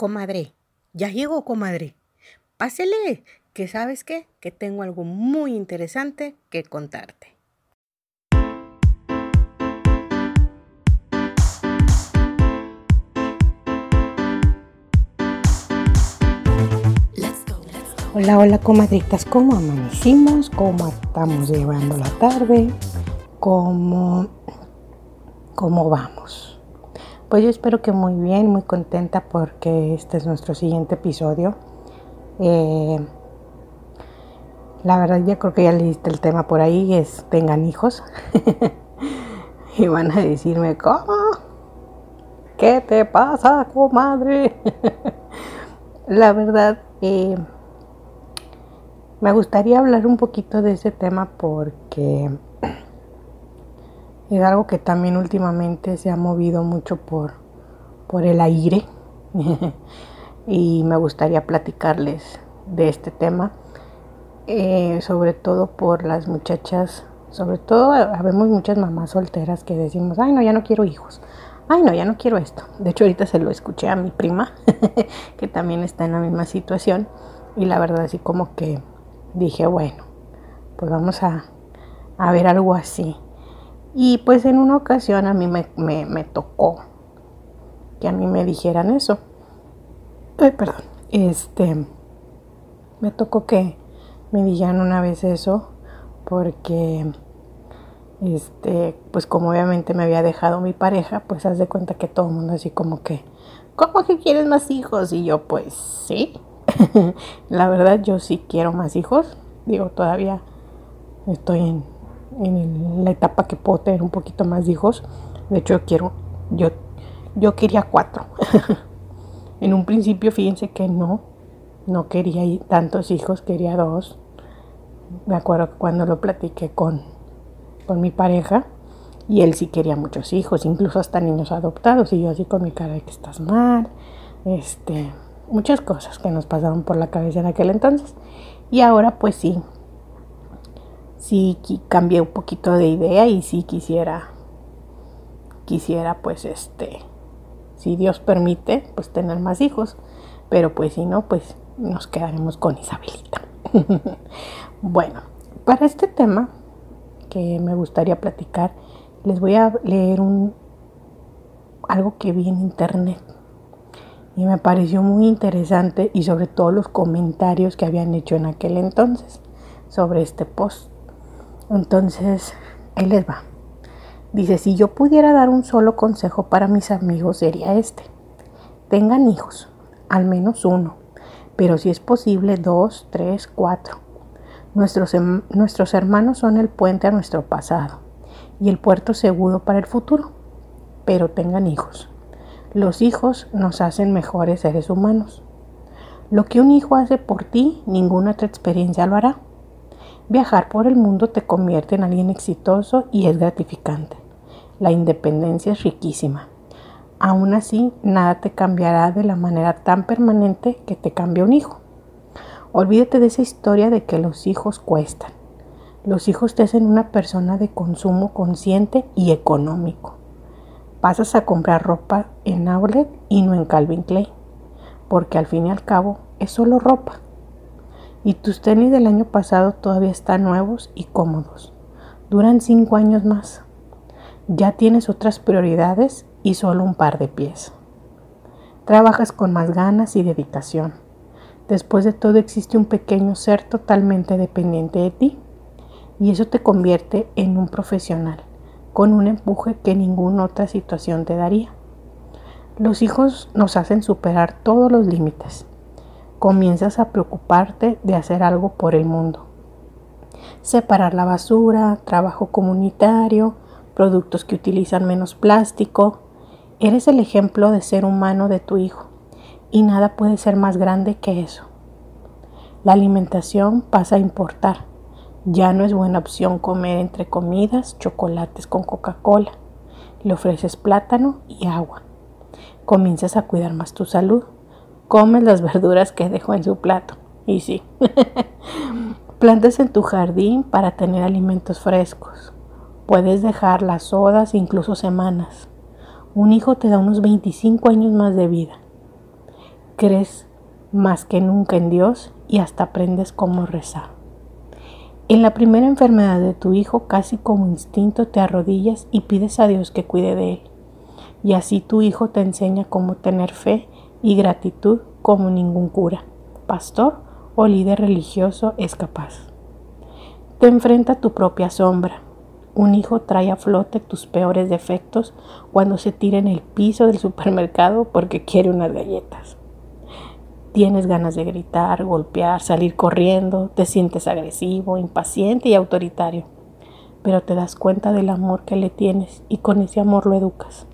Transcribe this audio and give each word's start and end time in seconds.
Comadre, 0.00 0.54
ya 0.92 1.08
llegó, 1.08 1.44
comadre. 1.44 1.96
Pásele, 2.56 3.24
que 3.52 3.66
sabes 3.66 4.04
qué, 4.04 4.28
que 4.38 4.52
tengo 4.52 4.84
algo 4.84 5.02
muy 5.02 5.56
interesante 5.56 6.36
que 6.50 6.62
contarte. 6.62 7.34
Hola, 18.14 18.38
hola 18.38 18.58
comadritas, 18.60 19.24
¿cómo 19.24 19.56
amanecimos? 19.56 20.48
¿Cómo 20.48 20.86
estamos 20.86 21.50
llevando 21.50 21.96
la 21.96 22.10
tarde? 22.20 22.72
¿Cómo, 23.40 24.28
cómo 25.56 25.90
vamos? 25.90 26.57
Pues 27.28 27.42
yo 27.42 27.50
espero 27.50 27.82
que 27.82 27.92
muy 27.92 28.14
bien, 28.14 28.46
muy 28.46 28.62
contenta 28.62 29.24
porque 29.28 29.92
este 29.92 30.16
es 30.16 30.26
nuestro 30.26 30.54
siguiente 30.54 30.94
episodio. 30.94 31.56
Eh, 32.38 33.06
la 34.82 34.98
verdad 34.98 35.20
ya 35.26 35.38
creo 35.38 35.52
que 35.52 35.64
ya 35.64 35.72
leíste 35.72 36.08
el 36.08 36.20
tema 36.20 36.48
por 36.48 36.62
ahí, 36.62 36.94
es 36.94 37.26
tengan 37.28 37.66
hijos. 37.66 38.02
y 39.76 39.88
van 39.88 40.10
a 40.10 40.22
decirme, 40.22 40.78
¿cómo? 40.78 41.14
¿Qué 42.56 42.80
te 42.80 43.04
pasa, 43.04 43.68
comadre? 43.74 44.56
la 46.08 46.32
verdad, 46.32 46.78
eh, 47.02 47.36
me 49.20 49.32
gustaría 49.32 49.80
hablar 49.80 50.06
un 50.06 50.16
poquito 50.16 50.62
de 50.62 50.72
ese 50.72 50.92
tema 50.92 51.28
porque 51.36 52.30
es 54.30 54.42
algo 54.42 54.66
que 54.66 54.78
también 54.78 55.16
últimamente 55.16 55.96
se 55.96 56.10
ha 56.10 56.16
movido 56.16 56.62
mucho 56.62 56.96
por, 56.96 57.32
por 58.06 58.24
el 58.24 58.40
aire 58.40 58.84
y 60.46 60.84
me 60.84 60.96
gustaría 60.96 61.46
platicarles 61.46 62.40
de 62.66 62.88
este 62.88 63.10
tema, 63.10 63.52
eh, 64.46 65.00
sobre 65.00 65.32
todo 65.32 65.68
por 65.76 66.04
las 66.04 66.28
muchachas, 66.28 67.06
sobre 67.30 67.58
todo 67.58 67.92
habemos 67.92 68.48
muchas 68.48 68.76
mamás 68.78 69.10
solteras 69.10 69.64
que 69.64 69.76
decimos, 69.76 70.18
ay 70.18 70.32
no, 70.32 70.42
ya 70.42 70.52
no 70.52 70.62
quiero 70.62 70.84
hijos, 70.84 71.20
ay 71.68 71.82
no, 71.82 71.92
ya 71.92 72.04
no 72.04 72.16
quiero 72.16 72.36
esto. 72.36 72.64
De 72.78 72.90
hecho 72.90 73.04
ahorita 73.04 73.26
se 73.26 73.38
lo 73.38 73.50
escuché 73.50 73.88
a 73.88 73.96
mi 73.96 74.10
prima, 74.10 74.52
que 75.36 75.48
también 75.48 75.82
está 75.82 76.04
en 76.04 76.12
la 76.12 76.20
misma 76.20 76.44
situación, 76.44 77.08
y 77.56 77.64
la 77.64 77.78
verdad 77.78 78.04
así 78.04 78.18
como 78.18 78.54
que 78.54 78.82
dije, 79.34 79.66
bueno, 79.66 80.04
pues 80.76 80.90
vamos 80.90 81.22
a, 81.22 81.44
a 82.18 82.32
ver 82.32 82.46
algo 82.46 82.74
así. 82.74 83.16
Y 84.00 84.18
pues 84.18 84.44
en 84.44 84.58
una 84.58 84.76
ocasión 84.76 85.26
a 85.26 85.34
mí 85.34 85.48
me, 85.48 85.64
tocó 86.22 86.84
que 87.98 88.06
a 88.06 88.12
mí 88.12 88.28
me 88.28 88.44
dijeran 88.44 88.90
eso. 88.90 89.18
Ay, 90.38 90.52
perdón. 90.52 90.84
Este, 91.10 91.84
me 93.00 93.10
tocó 93.10 93.44
que 93.44 93.76
me 94.30 94.44
dijeran 94.44 94.80
una 94.80 95.00
vez 95.00 95.24
eso 95.24 95.70
porque, 96.26 97.10
este, 98.22 98.96
pues 99.10 99.26
como 99.26 99.50
obviamente 99.50 99.94
me 99.94 100.04
había 100.04 100.22
dejado 100.22 100.60
mi 100.60 100.74
pareja, 100.74 101.24
pues 101.26 101.44
haz 101.44 101.58
de 101.58 101.66
cuenta 101.66 101.94
que 101.94 102.06
todo 102.06 102.28
el 102.28 102.34
mundo 102.34 102.52
así 102.52 102.70
como 102.70 103.02
que, 103.02 103.24
¿cómo 103.74 104.04
que 104.04 104.20
quieres 104.20 104.46
más 104.46 104.70
hijos? 104.70 105.12
Y 105.12 105.24
yo 105.24 105.48
pues 105.48 105.74
sí. 105.74 106.40
La 107.48 107.68
verdad 107.68 108.00
yo 108.00 108.20
sí 108.20 108.44
quiero 108.48 108.72
más 108.72 108.94
hijos. 108.94 109.36
Digo, 109.66 109.86
todavía 109.88 110.40
estoy 111.26 111.68
en 111.68 111.97
en 112.42 113.04
la 113.04 113.10
etapa 113.10 113.46
que 113.46 113.56
puedo 113.56 113.80
tener 113.80 114.02
un 114.02 114.10
poquito 114.10 114.44
más 114.44 114.66
de 114.66 114.72
hijos. 114.72 115.04
De 115.50 115.58
hecho, 115.58 115.74
yo 115.74 115.84
quiero, 115.84 116.12
yo, 116.50 116.68
yo 117.34 117.54
quería 117.54 117.82
cuatro. 117.82 118.26
en 119.60 119.74
un 119.74 119.84
principio, 119.84 120.32
fíjense 120.32 120.70
que 120.70 120.88
no, 120.88 121.20
no 121.86 122.08
quería 122.08 122.42
tantos 122.68 123.10
hijos, 123.10 123.42
quería 123.42 123.76
dos. 123.76 124.18
Me 125.26 125.36
acuerdo 125.36 125.70
cuando 125.78 126.06
lo 126.06 126.20
platiqué 126.20 126.70
con, 126.70 127.02
con 127.86 128.00
mi 128.00 128.10
pareja, 128.10 128.66
y 129.28 129.42
él 129.42 129.54
sí 129.54 129.66
quería 129.66 129.94
muchos 129.94 130.32
hijos, 130.32 130.64
incluso 130.64 130.98
hasta 130.98 131.20
niños 131.20 131.52
adoptados, 131.52 132.12
y 132.12 132.22
yo 132.22 132.30
así 132.30 132.44
con 132.44 132.62
mi 132.62 132.70
cara 132.70 132.94
de 132.94 133.02
que 133.02 133.10
estás 133.10 133.40
mal, 133.40 133.88
este, 134.44 135.12
muchas 135.50 135.80
cosas 135.80 136.18
que 136.18 136.30
nos 136.30 136.46
pasaron 136.46 136.82
por 136.82 136.96
la 136.96 137.08
cabeza 137.08 137.40
en 137.40 137.46
aquel 137.46 137.70
entonces. 137.70 138.14
Y 138.70 138.80
ahora 138.80 139.18
pues 139.18 139.34
sí, 139.34 139.58
sí 141.18 141.58
cambié 141.88 142.20
un 142.20 142.28
poquito 142.28 142.72
de 142.72 142.86
idea 142.86 143.26
y 143.26 143.42
sí 143.42 143.62
quisiera, 143.64 144.30
quisiera 145.64 146.22
pues 146.22 146.44
este, 146.44 147.00
si 147.76 147.96
Dios 147.96 148.20
permite, 148.20 148.84
pues 148.94 149.10
tener 149.10 149.38
más 149.38 149.60
hijos. 149.60 149.96
Pero 150.48 150.74
pues 150.74 150.94
si 150.94 151.04
no, 151.04 151.28
pues 151.28 151.56
nos 151.76 152.06
quedaremos 152.06 152.56
con 152.56 152.78
Isabelita. 152.78 153.42
bueno, 154.82 155.20
para 155.64 155.86
este 155.86 156.08
tema 156.08 156.50
que 157.28 157.60
me 157.60 157.74
gustaría 157.74 158.20
platicar, 158.20 158.72
les 159.24 159.40
voy 159.40 159.54
a 159.54 159.74
leer 159.84 160.20
un 160.20 160.54
algo 161.88 162.18
que 162.18 162.32
vi 162.32 162.48
en 162.48 162.60
internet 162.60 163.18
y 164.36 164.44
me 164.44 164.58
pareció 164.58 165.02
muy 165.02 165.26
interesante 165.26 166.10
y 166.12 166.22
sobre 166.22 166.46
todo 166.46 166.70
los 166.70 166.88
comentarios 166.88 167.76
que 167.76 167.86
habían 167.86 168.14
hecho 168.14 168.36
en 168.36 168.46
aquel 168.46 168.76
entonces 168.76 169.40
sobre 169.88 170.22
este 170.22 170.44
post. 170.44 170.92
Entonces, 171.70 172.54
ahí 172.94 173.06
les 173.06 173.28
va. 173.28 173.42
Dice, 174.32 174.58
si 174.58 174.74
yo 174.74 174.94
pudiera 174.94 175.32
dar 175.32 175.48
un 175.48 175.64
solo 175.64 175.96
consejo 175.96 176.44
para 176.44 176.68
mis 176.68 176.90
amigos 176.90 177.38
sería 177.38 177.74
este. 177.74 178.02
Tengan 178.88 179.28
hijos, 179.28 179.70
al 180.08 180.24
menos 180.24 180.64
uno, 180.64 180.96
pero 181.56 181.78
si 181.78 181.90
es 181.90 182.00
posible 182.00 182.56
dos, 182.56 183.08
tres, 183.10 183.46
cuatro. 183.46 183.98
Nuestros, 184.74 185.14
nuestros 185.50 185.94
hermanos 185.94 186.38
son 186.38 186.56
el 186.56 186.68
puente 186.68 187.06
a 187.06 187.10
nuestro 187.10 187.46
pasado 187.46 188.00
y 188.60 188.68
el 188.68 188.78
puerto 188.78 189.14
seguro 189.14 189.64
para 189.64 189.78
el 189.78 189.86
futuro, 189.86 190.32
pero 191.04 191.30
tengan 191.30 191.66
hijos. 191.66 192.10
Los 192.74 193.02
hijos 193.02 193.48
nos 193.52 193.80
hacen 193.80 194.12
mejores 194.12 194.60
seres 194.60 194.90
humanos. 194.90 195.42
Lo 196.30 196.44
que 196.44 196.60
un 196.60 196.70
hijo 196.70 196.96
hace 196.96 197.16
por 197.16 197.44
ti, 197.44 197.82
ninguna 197.86 198.32
otra 198.32 198.46
experiencia 198.46 199.06
lo 199.06 199.16
hará. 199.16 199.38
Viajar 200.30 200.68
por 200.68 200.86
el 200.86 200.94
mundo 200.94 201.30
te 201.30 201.46
convierte 201.46 201.94
en 201.94 202.04
alguien 202.04 202.28
exitoso 202.28 203.06
y 203.10 203.28
es 203.28 203.38
gratificante. 203.38 204.18
La 204.78 204.90
independencia 204.90 205.72
es 205.72 205.82
riquísima. 205.84 206.48
Aún 207.18 207.54
así, 207.54 207.94
nada 208.02 208.40
te 208.40 208.50
cambiará 208.50 209.10
de 209.10 209.24
la 209.24 209.36
manera 209.36 209.82
tan 209.84 210.06
permanente 210.06 210.82
que 210.86 210.96
te 210.96 211.12
cambia 211.12 211.44
un 211.44 211.54
hijo. 211.54 211.80
Olvídate 212.72 213.20
de 213.20 213.26
esa 213.26 213.40
historia 213.40 213.88
de 213.88 214.04
que 214.04 214.18
los 214.18 214.46
hijos 214.46 214.78
cuestan. 214.78 215.32
Los 216.04 216.28
hijos 216.28 216.54
te 216.54 216.62
hacen 216.62 216.84
una 216.84 217.10
persona 217.10 217.56
de 217.56 217.70
consumo 217.70 218.34
consciente 218.34 219.06
y 219.14 219.32
económico. 219.32 220.16
Pasas 221.00 221.34
a 221.36 221.46
comprar 221.46 221.82
ropa 221.82 222.26
en 222.44 222.68
outlet 222.68 223.08
y 223.30 223.40
no 223.40 223.54
en 223.54 223.64
Calvin 223.64 224.02
Klein, 224.02 224.28
porque 225.08 225.38
al 225.38 225.46
fin 225.46 225.68
y 225.68 225.70
al 225.70 225.84
cabo 225.84 226.18
es 226.38 226.50
solo 226.50 226.78
ropa. 226.78 227.20
Y 228.24 228.34
tus 228.34 228.60
tenis 228.60 228.90
del 228.90 229.06
año 229.06 229.26
pasado 229.26 229.72
todavía 229.72 230.10
están 230.10 230.42
nuevos 230.42 230.90
y 230.94 231.04
cómodos. 231.04 231.72
Duran 232.30 232.60
cinco 232.60 232.96
años 232.96 233.24
más. 233.24 233.62
Ya 234.48 234.72
tienes 234.72 235.08
otras 235.08 235.38
prioridades 235.38 236.26
y 236.42 236.54
solo 236.54 236.84
un 236.84 236.94
par 236.94 237.18
de 237.18 237.28
pies. 237.28 237.72
Trabajas 238.84 239.32
con 239.32 239.52
más 239.52 239.70
ganas 239.70 240.16
y 240.16 240.22
dedicación. 240.22 240.94
Después 241.68 242.04
de 242.04 242.12
todo 242.12 242.38
existe 242.38 242.76
un 242.76 242.86
pequeño 242.86 243.34
ser 243.34 243.62
totalmente 243.62 244.36
dependiente 244.36 244.98
de 244.98 245.10
ti 245.10 245.38
y 246.18 246.30
eso 246.30 246.48
te 246.48 246.62
convierte 246.62 247.28
en 247.36 247.56
un 247.56 247.68
profesional 247.68 248.42
con 248.92 249.12
un 249.12 249.28
empuje 249.28 249.78
que 249.84 249.94
ninguna 249.94 250.44
otra 250.44 250.66
situación 250.66 251.24
te 251.24 251.36
daría. 251.36 251.70
Los 252.78 253.00
hijos 253.02 253.48
nos 253.54 253.76
hacen 253.76 254.02
superar 254.02 254.58
todos 254.64 254.90
los 254.90 255.06
límites 255.06 255.66
comienzas 256.38 256.98
a 256.98 257.10
preocuparte 257.10 257.98
de 258.02 258.14
hacer 258.14 258.42
algo 258.42 258.74
por 258.74 258.94
el 258.94 259.04
mundo. 259.04 259.46
Separar 260.62 261.14
la 261.14 261.24
basura, 261.24 261.98
trabajo 262.04 262.46
comunitario, 262.46 263.54
productos 263.94 264.44
que 264.44 264.54
utilizan 264.54 265.06
menos 265.06 265.34
plástico. 265.34 266.20
Eres 266.78 267.08
el 267.08 267.18
ejemplo 267.18 267.70
de 267.70 267.80
ser 267.80 268.04
humano 268.04 268.48
de 268.48 268.60
tu 268.60 268.76
hijo 268.76 269.08
y 269.70 269.82
nada 269.82 270.16
puede 270.16 270.36
ser 270.36 270.56
más 270.56 270.76
grande 270.76 271.16
que 271.16 271.40
eso. 271.40 271.64
La 272.84 272.92
alimentación 272.92 273.82
pasa 273.82 274.16
a 274.16 274.20
importar. 274.20 274.86
Ya 275.44 275.72
no 275.72 275.84
es 275.84 275.92
buena 275.92 276.18
opción 276.18 276.58
comer 276.58 276.98
entre 276.98 277.28
comidas 277.28 277.98
chocolates 277.98 278.66
con 278.66 278.84
Coca-Cola. 278.84 279.52
Le 280.22 280.34
ofreces 280.34 280.76
plátano 280.76 281.40
y 281.48 281.66
agua. 281.66 282.02
Comienzas 282.84 283.36
a 283.36 283.42
cuidar 283.42 283.72
más 283.72 283.92
tu 283.92 284.04
salud 284.04 284.44
comes 285.08 285.42
las 285.42 285.62
verduras 285.62 286.12
que 286.12 286.28
dejó 286.28 286.54
en 286.54 286.62
su 286.62 286.76
plato. 286.76 287.14
Y 287.46 287.60
sí, 287.60 287.82
plantas 289.38 289.80
en 289.80 289.88
tu 289.88 290.02
jardín 290.02 290.62
para 290.62 290.92
tener 290.92 291.22
alimentos 291.22 291.80
frescos. 291.80 292.52
Puedes 293.06 293.42
dejar 293.42 293.80
las 293.80 294.02
sodas 294.02 294.54
incluso 294.54 294.94
semanas. 294.94 295.68
Un 296.34 296.52
hijo 296.52 296.76
te 296.76 296.88
da 296.88 296.98
unos 296.98 297.22
25 297.22 297.88
años 297.88 298.12
más 298.12 298.36
de 298.36 298.46
vida. 298.46 298.74
crees 299.96 300.46
más 300.92 301.24
que 301.24 301.40
nunca 301.40 301.76
en 301.76 301.90
Dios 301.90 302.32
y 302.46 302.58
hasta 302.58 302.84
aprendes 302.84 303.32
cómo 303.32 303.66
rezar. 303.66 304.10
En 305.28 305.42
la 305.42 305.52
primera 305.52 305.86
enfermedad 305.86 306.40
de 306.40 306.54
tu 306.54 306.72
hijo, 306.72 307.06
casi 307.06 307.36
como 307.36 307.66
instinto 307.66 308.28
te 308.28 308.40
arrodillas 308.40 309.08
y 309.10 309.22
pides 309.22 309.58
a 309.58 309.66
Dios 309.66 309.90
que 309.90 310.04
cuide 310.04 310.34
de 310.34 310.52
él. 310.52 310.62
Y 311.42 311.52
así 311.54 311.80
tu 311.80 312.00
hijo 312.00 312.28
te 312.28 312.40
enseña 312.40 312.84
cómo 312.84 313.16
tener 313.16 313.52
fe 313.52 313.88
y 314.22 314.36
gratitud 314.36 315.00
como 315.22 315.50
ningún 315.50 315.88
cura, 315.88 316.24
pastor 316.66 317.20
o 317.54 317.66
líder 317.66 318.00
religioso 318.00 318.74
es 318.76 318.94
capaz. 318.94 319.48
Te 320.58 320.66
enfrenta 320.66 321.16
tu 321.16 321.32
propia 321.32 321.70
sombra. 321.70 322.22
Un 322.74 322.94
hijo 322.94 323.22
trae 323.22 323.50
a 323.50 323.56
flote 323.56 324.00
tus 324.00 324.26
peores 324.26 324.70
defectos 324.70 325.34
cuando 325.72 325.98
se 325.98 326.12
tira 326.12 326.38
en 326.38 326.46
el 326.46 326.60
piso 326.60 327.06
del 327.06 327.18
supermercado 327.18 328.04
porque 328.04 328.44
quiere 328.44 328.70
unas 328.70 328.92
galletas. 328.92 329.56
Tienes 330.72 331.06
ganas 331.06 331.34
de 331.34 331.44
gritar, 331.44 332.04
golpear, 332.04 332.60
salir 332.60 332.94
corriendo, 332.94 333.70
te 333.74 333.86
sientes 333.86 334.28
agresivo, 334.28 334.98
impaciente 334.98 335.70
y 335.70 335.74
autoritario, 335.74 336.44
pero 337.22 337.42
te 337.42 337.54
das 337.54 337.74
cuenta 337.74 338.12
del 338.12 338.28
amor 338.28 338.62
que 338.64 338.76
le 338.76 338.90
tienes 338.90 339.42
y 339.48 339.58
con 339.58 339.80
ese 339.80 339.98
amor 339.98 340.26
lo 340.26 340.34
educas. 340.34 340.86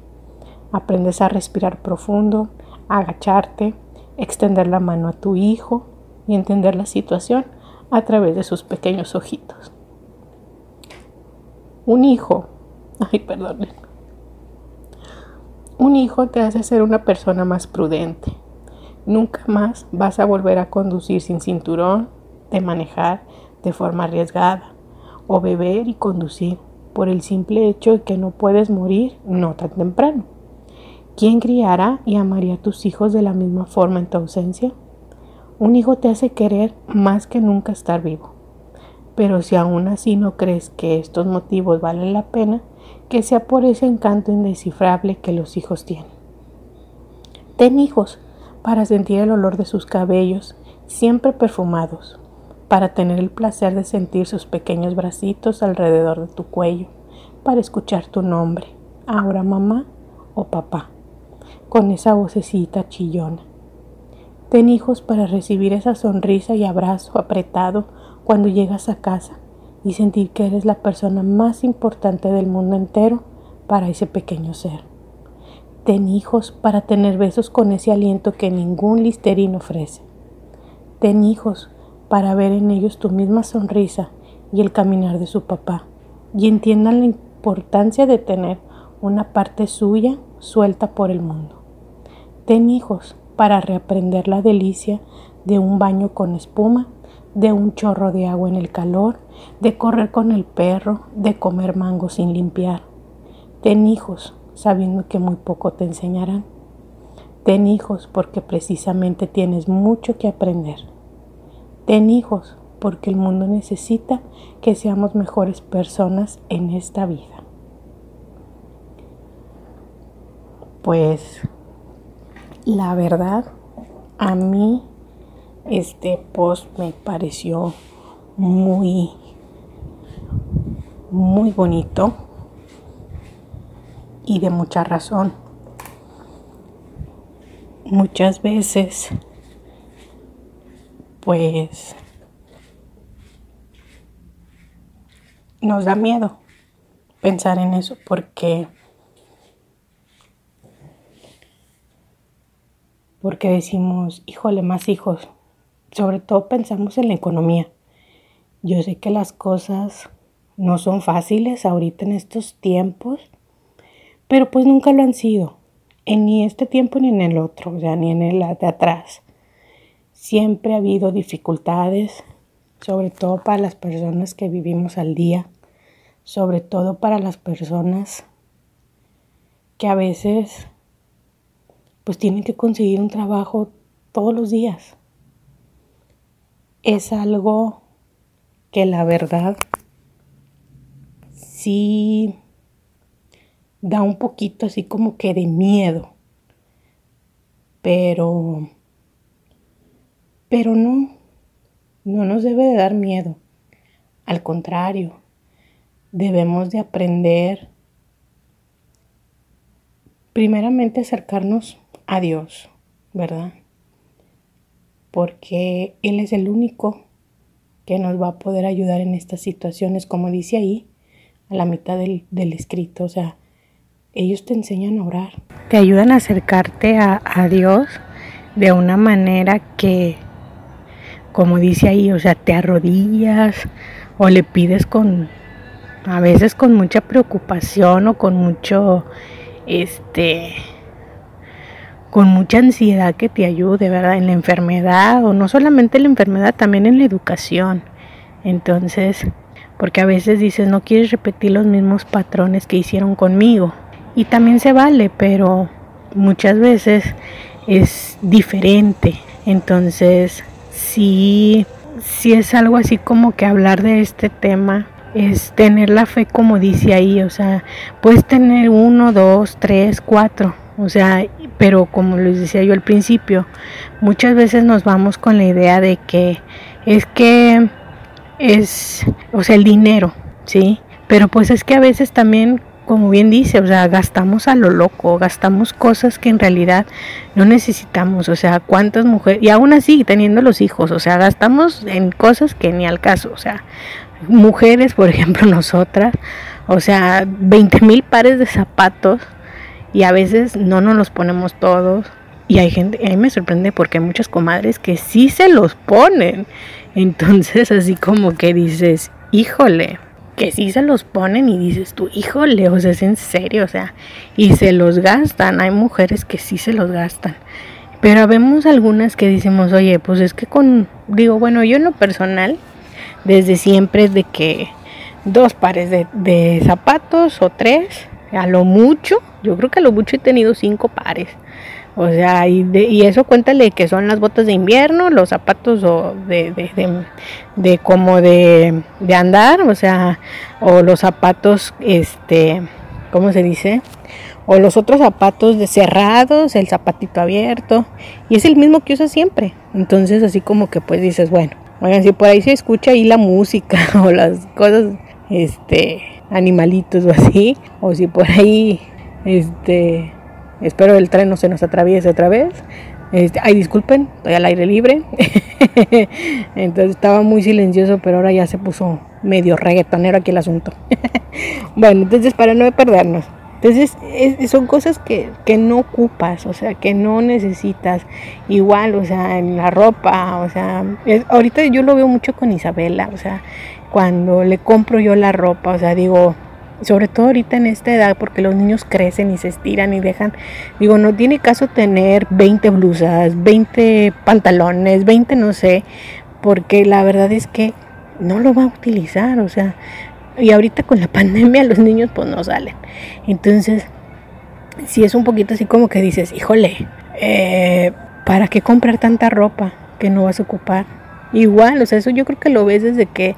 Aprendes 0.73 1.21
a 1.21 1.29
respirar 1.29 1.83
profundo, 1.83 2.49
agacharte, 2.89 3.75
extender 4.17 4.67
la 4.67 4.81
mano 4.81 5.09
a 5.09 5.13
tu 5.13 5.37
hijo 5.37 5.87
y 6.27 6.35
entender 6.35 6.75
la 6.75 6.87
situación 6.87 7.47
a 7.91 8.03
través 8.03 8.35
de 8.37 8.43
sus 8.43 8.63
pequeños 8.63 9.15
ojitos. 9.15 9.73
Un 11.87 12.05
hijo, 12.05 12.47
ay, 13.13 13.21
perdón. 13.21 13.67
Un 15.77 15.97
hijo 15.97 16.29
te 16.29 16.41
hace 16.41 16.63
ser 16.63 16.83
una 16.83 17.05
persona 17.05 17.45
más 17.45 17.67
prudente. 17.67 18.33
Nunca 19.07 19.43
más 19.47 19.87
vas 19.93 20.19
a 20.19 20.25
volver 20.25 20.59
a 20.59 20.71
conducir 20.71 21.21
sin 21.21 21.41
cinturón, 21.41 22.09
de 22.51 22.61
manejar 22.61 23.23
de 23.63 23.73
forma 23.73 24.05
arriesgada 24.05 24.75
o 25.27 25.41
beber 25.41 25.89
y 25.89 25.95
conducir 25.95 26.59
por 26.93 27.09
el 27.09 27.23
simple 27.23 27.69
hecho 27.69 27.93
de 27.93 28.03
que 28.03 28.17
no 28.17 28.31
puedes 28.31 28.71
morir 28.71 29.19
no 29.25 29.55
tan 29.55 29.71
temprano. 29.71 30.25
¿Quién 31.17 31.39
criará 31.39 32.01
y 32.05 32.17
amaría 32.17 32.55
a 32.55 32.63
tus 32.63 32.87
hijos 32.87 33.13
de 33.13 33.23
la 33.23 33.33
misma 33.33 33.67
forma 33.67 34.01
en 34.01 34.07
tu 34.07 34.19
ausencia? 34.19 34.73
Un 35.61 35.77
hijo 35.77 35.95
te 35.95 36.09
hace 36.09 36.31
querer 36.31 36.75
más 36.89 37.29
que 37.29 37.41
nunca 37.41 37.71
estar 37.71 38.03
vivo. 38.03 38.33
Pero 39.15 39.41
si 39.41 39.55
aún 39.55 39.87
así 39.87 40.17
no 40.17 40.37
crees 40.37 40.71
que 40.71 40.99
estos 40.99 41.25
motivos 41.25 41.81
valen 41.81 42.13
la 42.13 42.25
pena, 42.25 42.63
que 43.09 43.23
sea 43.23 43.47
por 43.47 43.65
ese 43.65 43.87
encanto 43.87 44.33
indescifrable 44.33 45.19
que 45.19 45.33
los 45.33 45.57
hijos 45.57 45.85
tienen. 45.85 46.11
Ten 47.57 47.79
hijos 47.79 48.19
para 48.63 48.85
sentir 48.85 49.21
el 49.21 49.31
olor 49.31 49.57
de 49.57 49.67
sus 49.67 49.87
cabellos, 49.87 50.57
siempre 50.89 51.33
perfumados, 51.33 52.19
para 52.67 52.93
tener 52.93 53.21
el 53.21 53.31
placer 53.31 53.77
de 53.77 53.85
sentir 53.85 54.27
sus 54.27 54.47
pequeños 54.47 54.97
bracitos 54.97 55.63
alrededor 55.63 56.27
de 56.27 56.35
tu 56.35 56.43
cuello, 56.43 56.89
para 57.45 57.61
escuchar 57.61 58.07
tu 58.09 58.21
nombre, 58.23 58.67
ahora 59.07 59.45
mamá 59.45 59.87
o 60.35 60.49
papá, 60.49 60.91
con 61.75 61.91
esa 61.91 62.15
vocecita 62.15 62.89
chillona 62.89 63.43
Ten 64.49 64.69
hijos 64.69 65.03
para 65.03 65.27
recibir 65.27 65.73
esa 65.73 65.97
sonrisa 65.97 66.55
y 66.55 66.65
abrazo 66.65 67.19
apretado 67.19 67.87
cuando 68.23 68.47
llegas 68.47 68.89
a 68.89 69.01
casa 69.01 69.41
y 69.83 69.95
sentir 69.95 70.31
que 70.31 70.47
eres 70.47 70.65
la 70.65 70.77
persona 70.77 71.25
más 71.25 71.65
importante 71.65 72.31
del 72.31 72.47
mundo 72.47 72.77
entero 72.77 73.25
para 73.67 73.89
ese 73.89 74.07
pequeño 74.07 74.55
ser. 74.55 74.85
Ten 75.83 76.07
hijos 76.07 76.53
para 76.53 76.83
tener 76.83 77.19
besos 77.19 77.51
con 77.51 77.73
ese 77.73 77.91
aliento 77.91 78.35
que 78.35 78.53
ningún 78.53 79.03
listerino 79.03 79.59
ofrece. 79.59 80.01
Ten 81.01 81.25
hijos 81.25 81.71
para 82.09 82.37
ver 82.37 82.53
en 82.53 82.71
ellos 82.71 82.99
tu 82.99 83.11
misma 83.11 83.43
sonrisa 83.43 84.11
y 84.53 84.61
el 84.61 84.71
caminar 84.71 85.19
de 85.19 85.27
su 85.27 85.43
papá 85.43 85.87
y 86.39 86.47
entiendan 86.47 87.01
la 87.01 87.07
importancia 87.07 88.07
de 88.07 88.19
tener 88.19 88.59
una 89.01 89.33
parte 89.33 89.67
suya 89.67 90.19
suelta 90.39 90.93
por 90.93 91.11
el 91.11 91.21
mundo. 91.21 91.64
Ten 92.45 92.69
hijos 92.69 93.17
para 93.37 93.61
reaprender 93.61 94.29
la 94.29 94.43
delicia 94.43 95.01
de 95.45 95.59
un 95.59 95.79
baño 95.79 96.11
con 96.11 96.35
espuma, 96.35 96.89
de 97.35 97.53
un 97.53 97.75
chorro 97.75 98.13
de 98.13 98.27
agua 98.27 98.49
en 98.49 98.57
el 98.57 98.71
calor, 98.71 99.19
de 99.61 99.79
correr 99.79 100.11
con 100.11 100.31
el 100.31 100.45
perro, 100.45 101.01
de 101.15 101.39
comer 101.39 101.75
mango 101.75 102.09
sin 102.09 102.35
limpiar. 102.35 102.83
Ten 103.63 103.87
hijos, 103.87 104.35
sabiendo 104.53 105.09
que 105.09 105.19
muy 105.19 105.37
poco 105.37 105.73
te 105.73 105.85
enseñarán. 105.85 106.45
Ten 107.45 107.67
hijos 107.67 108.09
porque 108.13 108.43
precisamente 108.43 109.27
tienes 109.27 109.69
mucho 109.69 110.19
que 110.19 110.29
aprender. 110.29 110.81
Ten 111.87 112.11
hijos 112.11 112.59
porque 112.79 113.09
el 113.09 113.17
mundo 113.17 113.47
necesita 113.47 114.21
que 114.61 114.75
seamos 114.75 115.15
mejores 115.15 115.63
personas 115.63 116.41
en 116.51 116.71
esta 116.71 117.07
vida. 117.07 117.43
Pues 120.83 121.41
la 122.65 122.95
verdad, 122.95 123.53
a 124.19 124.35
mí 124.35 124.83
este 125.71 126.19
post 126.33 126.67
me 126.79 126.93
pareció 126.93 127.75
muy, 128.37 129.11
muy 131.11 131.51
bonito 131.53 132.15
y 134.25 134.39
de 134.41 134.51
mucha 134.51 134.85
razón. 134.85 135.33
Muchas 137.85 138.41
veces, 138.41 139.11
pues, 141.21 141.95
nos 145.61 145.85
da 145.85 145.95
miedo 145.95 146.39
pensar 147.21 147.59
en 147.59 147.75
eso 147.75 147.97
porque 148.07 148.69
porque 153.25 153.49
decimos, 153.49 154.23
híjole, 154.27 154.61
más 154.61 154.87
hijos. 154.91 155.31
Sobre 155.93 156.21
todo 156.21 156.47
pensamos 156.47 156.99
en 156.99 157.09
la 157.09 157.15
economía. 157.15 157.71
Yo 158.61 158.83
sé 158.83 158.97
que 158.97 159.09
las 159.09 159.33
cosas 159.33 160.11
no 160.59 160.77
son 160.77 161.01
fáciles 161.01 161.65
ahorita 161.65 162.05
en 162.05 162.13
estos 162.13 162.57
tiempos, 162.61 163.21
pero 164.29 164.51
pues 164.51 164.67
nunca 164.67 164.93
lo 164.93 165.03
han 165.03 165.15
sido. 165.15 165.57
En 166.05 166.27
ni 166.27 166.45
este 166.45 166.67
tiempo 166.67 167.01
ni 167.01 167.09
en 167.09 167.23
el 167.23 167.39
otro, 167.39 167.75
o 167.75 167.81
sea, 167.81 167.97
ni 167.97 168.11
en 168.11 168.21
el 168.21 168.41
de 168.41 168.67
atrás. 168.67 169.23
Siempre 170.13 170.75
ha 170.75 170.77
habido 170.77 171.11
dificultades, 171.11 172.23
sobre 172.83 173.09
todo 173.09 173.43
para 173.43 173.57
las 173.57 173.75
personas 173.75 174.35
que 174.35 174.51
vivimos 174.51 174.99
al 174.99 175.15
día, 175.15 175.49
sobre 176.25 176.61
todo 176.61 176.99
para 176.99 177.19
las 177.19 177.39
personas 177.39 178.27
que 179.79 179.87
a 179.87 179.95
veces 179.95 180.69
pues 182.05 182.19
tienen 182.19 182.45
que 182.45 182.55
conseguir 182.55 183.01
un 183.01 183.09
trabajo 183.09 183.73
todos 184.13 184.35
los 184.35 184.51
días. 184.51 184.97
Es 186.83 187.13
algo 187.13 187.83
que 188.71 188.85
la 188.85 189.05
verdad 189.05 189.57
sí 191.33 192.37
da 193.81 194.03
un 194.03 194.17
poquito 194.17 194.67
así 194.67 194.85
como 194.85 195.17
que 195.17 195.33
de 195.33 195.47
miedo. 195.47 196.13
Pero, 197.81 198.71
pero 200.49 200.75
no, 200.75 201.17
no 202.05 202.25
nos 202.25 202.43
debe 202.43 202.65
de 202.65 202.77
dar 202.77 202.95
miedo. 202.95 203.37
Al 204.27 204.43
contrario, 204.43 205.21
debemos 206.13 206.71
de 206.71 206.79
aprender 206.79 207.69
primeramente 210.33 211.01
acercarnos 211.01 211.79
a 212.07 212.21
Dios, 212.21 212.69
¿verdad? 213.13 213.53
Porque 215.11 215.95
Él 216.03 216.21
es 216.21 216.33
el 216.33 216.49
único 216.49 217.05
que 217.87 217.99
nos 217.99 218.21
va 218.21 218.29
a 218.29 218.39
poder 218.39 218.67
ayudar 218.67 219.01
en 219.01 219.15
estas 219.15 219.41
situaciones, 219.41 220.07
como 220.07 220.31
dice 220.31 220.57
ahí, 220.57 220.87
a 221.51 221.55
la 221.55 221.65
mitad 221.65 221.99
del, 221.99 222.53
escrito. 222.53 223.05
O 223.05 223.09
sea, 223.09 223.37
ellos 224.13 224.45
te 224.45 224.55
enseñan 224.55 224.99
a 224.99 225.05
orar. 225.05 225.33
Te 225.69 225.77
ayudan 225.77 226.13
a 226.13 226.17
acercarte 226.17 226.97
a, 226.99 227.21
a 227.25 227.49
Dios 227.49 227.87
de 228.57 228.73
una 228.73 228.97
manera 228.97 229.59
que, 229.77 230.17
como 231.33 231.59
dice 231.59 231.89
ahí, 231.89 232.11
o 232.13 232.19
sea, 232.19 232.35
te 232.35 232.55
arrodillas 232.55 233.69
o 234.19 234.29
le 234.29 234.45
pides 234.45 234.87
con, 234.87 235.29
a 236.07 236.21
veces 236.21 236.55
con 236.55 236.75
mucha 236.75 237.01
preocupación 237.01 238.09
o 238.09 238.15
con 238.15 238.37
mucho, 238.37 239.05
este, 239.67 240.55
con 242.15 242.29
mucha 242.29 242.59
ansiedad 242.59 243.17
que 243.17 243.29
te 243.29 243.45
ayude, 243.45 243.91
¿verdad? 243.91 244.15
En 244.15 244.27
la 244.27 244.33
enfermedad 244.35 245.25
o 245.25 245.33
no 245.33 245.49
solamente 245.49 245.97
en 245.97 246.05
la 246.05 246.11
enfermedad, 246.11 246.55
también 246.55 246.87
en 246.87 246.97
la 246.97 247.05
educación. 247.07 247.83
Entonces, 248.45 249.27
porque 249.79 250.01
a 250.01 250.07
veces 250.07 250.39
dices, 250.39 250.69
no 250.69 250.83
quieres 250.83 251.11
repetir 251.11 251.51
los 251.51 251.67
mismos 251.67 252.05
patrones 252.05 252.69
que 252.69 252.77
hicieron 252.77 253.17
conmigo. 253.17 253.75
Y 254.15 254.27
también 254.27 254.61
se 254.61 254.73
vale, 254.73 255.11
pero 255.11 255.69
muchas 256.15 256.57
veces 256.61 257.17
es 257.67 258.17
diferente. 258.23 259.17
Entonces, 259.45 260.45
sí, 260.71 261.67
sí 262.01 262.33
es 262.33 262.55
algo 262.55 262.77
así 262.77 262.97
como 262.97 263.33
que 263.33 263.45
hablar 263.45 263.83
de 263.83 264.01
este 264.01 264.29
tema 264.29 264.87
es 265.15 265.51
tener 265.57 265.91
la 265.91 266.07
fe 266.07 266.27
como 266.27 266.61
dice 266.61 266.95
ahí, 266.95 267.23
o 267.23 267.31
sea, 267.31 267.65
puedes 268.01 268.25
tener 268.25 268.69
uno, 268.69 269.13
dos, 269.13 269.57
tres, 269.59 270.01
cuatro, 270.01 270.55
o 270.77 270.89
sea, 270.89 271.27
pero 271.59 271.87
como 271.87 272.17
les 272.17 272.39
decía 272.39 272.63
yo 272.63 272.73
al 272.73 272.81
principio, 272.81 273.47
muchas 274.01 274.35
veces 274.35 274.65
nos 274.65 274.85
vamos 274.85 275.19
con 275.19 275.37
la 275.39 275.45
idea 275.45 275.81
de 275.81 275.99
que 276.07 276.41
es 276.87 277.07
que 277.07 277.69
es, 278.39 279.07
o 279.33 279.43
sea, 279.43 279.57
el 279.57 279.65
dinero, 279.65 280.13
¿sí? 280.45 280.81
Pero 281.07 281.29
pues 281.29 281.51
es 281.51 281.65
que 281.65 281.75
a 281.75 281.81
veces 281.81 282.13
también 282.13 282.61
como 282.87 283.11
bien 283.11 283.31
dice, 283.31 283.61
o 283.61 283.67
sea, 283.67 283.89
gastamos 283.89 284.49
a 284.49 284.55
lo 284.55 284.71
loco, 284.71 285.19
gastamos 285.19 285.73
cosas 285.73 286.19
que 286.19 286.29
en 286.29 286.39
realidad 286.39 286.87
no 287.35 287.45
necesitamos, 287.45 288.29
o 288.29 288.37
sea, 288.37 288.61
cuántas 288.61 289.05
mujeres, 289.05 289.43
y 289.43 289.49
aún 289.49 289.73
así 289.73 290.05
teniendo 290.05 290.43
los 290.43 290.61
hijos, 290.61 290.91
o 290.91 290.99
sea, 290.99 291.17
gastamos 291.17 291.85
en 291.87 292.13
cosas 292.13 292.55
que 292.55 292.73
ni 292.73 292.87
al 292.87 293.01
caso, 293.01 293.31
o 293.33 293.39
sea, 293.39 293.65
mujeres, 294.29 294.95
por 294.95 295.09
ejemplo, 295.11 295.47
nosotras, 295.47 296.15
o 296.67 296.81
sea, 296.81 297.25
20 297.27 297.81
mil 297.81 298.03
pares 298.03 298.39
de 298.39 298.47
zapatos 298.47 299.21
y 299.95 300.03
a 300.03 300.13
veces 300.13 300.57
no 300.57 300.83
nos 300.83 300.97
los 300.97 301.09
ponemos 301.09 301.55
todos. 301.55 302.05
Y 302.47 302.59
hay 302.59 302.71
gente, 302.71 303.01
a 303.03 303.09
mí 303.09 303.17
me 303.17 303.31
sorprende 303.31 303.73
porque 303.73 303.99
hay 303.99 304.05
muchas 304.05 304.29
comadres 304.29 304.79
que 304.79 304.99
sí 304.99 305.31
se 305.31 305.49
los 305.49 305.75
ponen. 305.75 306.47
Entonces, 306.95 307.73
así 307.73 307.95
como 307.95 308.37
que 308.37 308.53
dices, 308.53 309.11
híjole, 309.31 309.99
que 310.37 310.51
sí 310.51 310.73
se 310.73 310.83
los 310.83 311.05
ponen 311.05 311.49
y 311.49 311.59
dices 311.59 311.95
tú, 311.95 312.11
híjole, 312.13 312.69
o 312.69 312.79
sea, 312.81 312.91
es 312.91 313.03
en 313.03 313.17
serio, 313.17 313.65
o 313.65 313.69
sea, 313.69 313.95
y 314.37 314.55
se 314.57 314.73
los 314.73 314.99
gastan. 314.99 315.61
Hay 315.61 315.71
mujeres 315.71 316.25
que 316.25 316.39
sí 316.39 316.59
se 316.59 316.73
los 316.73 316.91
gastan. 316.91 317.37
Pero 318.01 318.27
vemos 318.27 318.67
algunas 318.67 319.17
que 319.17 319.31
decimos, 319.31 319.73
oye, 319.73 319.99
pues 319.99 320.21
es 320.21 320.35
que 320.35 320.47
con, 320.47 320.89
digo, 321.07 321.39
bueno, 321.39 321.65
yo 321.65 321.77
en 321.77 321.85
lo 321.85 321.93
personal, 321.93 322.59
desde 323.25 323.57
siempre 323.57 324.05
es 324.05 324.13
de 324.13 324.25
que 324.25 324.69
dos 325.25 325.55
pares 325.55 325.89
de, 325.89 326.07
de 326.13 326.61
zapatos 326.65 327.41
o 327.41 327.49
tres, 327.49 328.07
a 328.35 328.47
lo 328.47 328.65
mucho, 328.65 329.19
yo 329.43 329.57
creo 329.57 329.71
que 329.71 329.81
a 329.81 329.83
lo 329.83 329.93
mucho 329.93 330.17
he 330.17 330.19
tenido 330.19 330.55
cinco 330.55 330.89
pares. 330.89 331.29
O 331.97 332.09
sea, 332.09 332.49
y, 332.49 332.65
de, 332.65 333.07
eso 333.07 333.23
cuéntale 333.25 333.71
que 333.71 333.87
son 333.87 334.09
las 334.09 334.19
botas 334.19 334.47
de 334.47 334.53
invierno, 334.53 335.11
los 335.11 335.29
zapatos 335.29 335.85
o 335.85 336.15
de, 336.27 336.51
de, 336.53 337.05
de, 337.55 337.79
como 337.79 338.21
de, 338.21 338.83
de 338.99 339.15
andar, 339.15 339.61
o 339.61 339.75
sea, 339.77 340.19
o 340.61 340.83
los 340.83 341.01
zapatos, 341.01 341.73
este, 341.79 342.63
¿cómo 343.13 343.33
se 343.33 343.45
dice? 343.45 343.81
O 344.47 344.59
los 344.59 344.77
otros 344.77 344.99
zapatos 344.99 345.57
de 345.57 345.69
cerrados, 345.69 346.57
el 346.57 346.67
zapatito 346.67 347.21
abierto, 347.21 347.87
y 348.29 348.37
es 348.37 348.45
el 348.45 348.57
mismo 348.57 348.81
que 348.81 348.95
usa 348.95 349.07
siempre. 349.07 349.55
Entonces, 349.73 350.23
así 350.25 350.41
como 350.41 350.69
que 350.69 350.81
pues 350.81 351.01
dices, 351.01 351.31
bueno, 351.31 351.53
oigan, 351.81 352.03
si 352.03 352.11
por 352.11 352.29
ahí 352.29 352.43
se 352.43 352.53
escucha 352.53 352.91
ahí 352.91 353.05
la 353.05 353.19
música 353.19 353.79
o 354.05 354.11
las 354.11 354.47
cosas, 354.57 354.95
este, 355.31 356.03
animalitos 356.35 357.07
o 357.07 357.11
así, 357.11 357.57
o 357.81 357.95
si 357.95 358.07
por 358.07 358.31
ahí, 358.31 358.81
este, 359.25 360.13
Espero 360.61 360.97
el 360.97 361.11
tren 361.11 361.29
no 361.29 361.37
se 361.37 361.49
nos 361.49 361.63
atraviese 361.63 362.09
otra 362.09 362.29
vez. 362.29 362.53
Este, 363.13 363.39
ay, 363.43 363.55
disculpen, 363.55 364.09
estoy 364.17 364.35
al 364.35 364.45
aire 364.47 364.67
libre. 364.67 365.03
Entonces 366.57 366.93
estaba 366.93 367.23
muy 367.23 367.43
silencioso, 367.43 367.99
pero 368.03 368.17
ahora 368.17 368.33
ya 368.33 368.47
se 368.47 368.59
puso 368.59 369.01
medio 369.23 369.57
reggaetonero 369.57 370.17
aquí 370.19 370.31
el 370.31 370.39
asunto. 370.39 370.73
bueno, 371.77 372.03
entonces 372.03 372.35
para 372.35 372.55
no 372.55 372.71
perdernos. 372.73 373.25
Entonces 373.63 373.97
son 374.51 374.67
cosas 374.67 374.99
que, 374.99 375.31
que, 375.47 375.57
no 375.57 375.79
ocupas, 375.79 376.45
o 376.45 376.53
sea, 376.53 376.75
que 376.75 376.93
no 376.93 377.23
necesitas. 377.23 378.03
Igual, 378.49 378.95
o 378.95 379.05
sea, 379.05 379.39
en 379.39 379.57
la 379.57 379.71
ropa, 379.71 380.39
o 380.39 380.51
sea, 380.51 380.85
ahorita 381.29 381.65
yo 381.67 381.83
lo 381.83 381.95
veo 381.95 382.07
mucho 382.07 382.35
con 382.35 382.53
Isabela, 382.53 383.09
o 383.13 383.17
sea, 383.17 383.41
cuando 383.91 384.45
le 384.45 384.59
compro 384.59 385.01
yo 385.01 385.15
la 385.15 385.33
ropa, 385.33 385.73
o 385.73 385.79
sea, 385.79 385.95
digo, 385.95 386.35
sobre 386.83 387.09
todo 387.09 387.27
ahorita 387.27 387.57
en 387.57 387.67
esta 387.67 387.95
edad, 387.95 388.17
porque 388.19 388.43
los 388.43 388.55
niños 388.55 388.85
crecen 388.89 389.31
y 389.31 389.39
se 389.39 389.49
estiran 389.49 389.95
y 389.95 390.01
dejan, 390.01 390.33
digo, 390.81 390.99
no 390.99 391.15
tiene 391.15 391.39
caso 391.39 391.69
tener 391.69 392.27
20 392.31 392.71
blusas, 392.71 393.43
20 393.43 394.13
pantalones, 394.25 395.05
20 395.05 395.37
no 395.37 395.53
sé, 395.53 395.85
porque 396.41 396.85
la 396.85 397.03
verdad 397.05 397.33
es 397.33 397.47
que 397.47 397.73
no 398.21 398.39
lo 398.39 398.55
va 398.55 398.65
a 398.65 398.67
utilizar, 398.67 399.39
o 399.41 399.49
sea, 399.49 399.75
y 400.39 400.51
ahorita 400.51 400.83
con 400.83 401.01
la 401.01 401.09
pandemia 401.13 401.65
los 401.65 401.79
niños 401.79 402.11
pues 402.15 402.29
no 402.29 402.43
salen. 402.45 402.75
Entonces, 403.27 403.87
si 404.87 405.05
es 405.05 405.15
un 405.15 405.25
poquito 405.25 405.55
así 405.55 405.65
como 405.65 405.89
que 405.89 406.03
dices, 406.03 406.33
híjole, 406.33 406.89
eh, 407.21 407.93
¿para 408.27 408.49
qué 408.49 408.61
comprar 408.61 408.99
tanta 408.99 409.31
ropa 409.31 409.73
que 409.99 410.11
no 410.11 410.25
vas 410.25 410.41
a 410.41 410.43
ocupar? 410.43 410.87
Igual, 411.33 411.83
o 411.83 411.87
sea, 411.87 411.99
eso 411.99 412.11
yo 412.11 412.25
creo 412.25 412.39
que 412.39 412.51
lo 412.51 412.65
ves 412.65 412.83
desde 412.83 413.07
que 413.07 413.35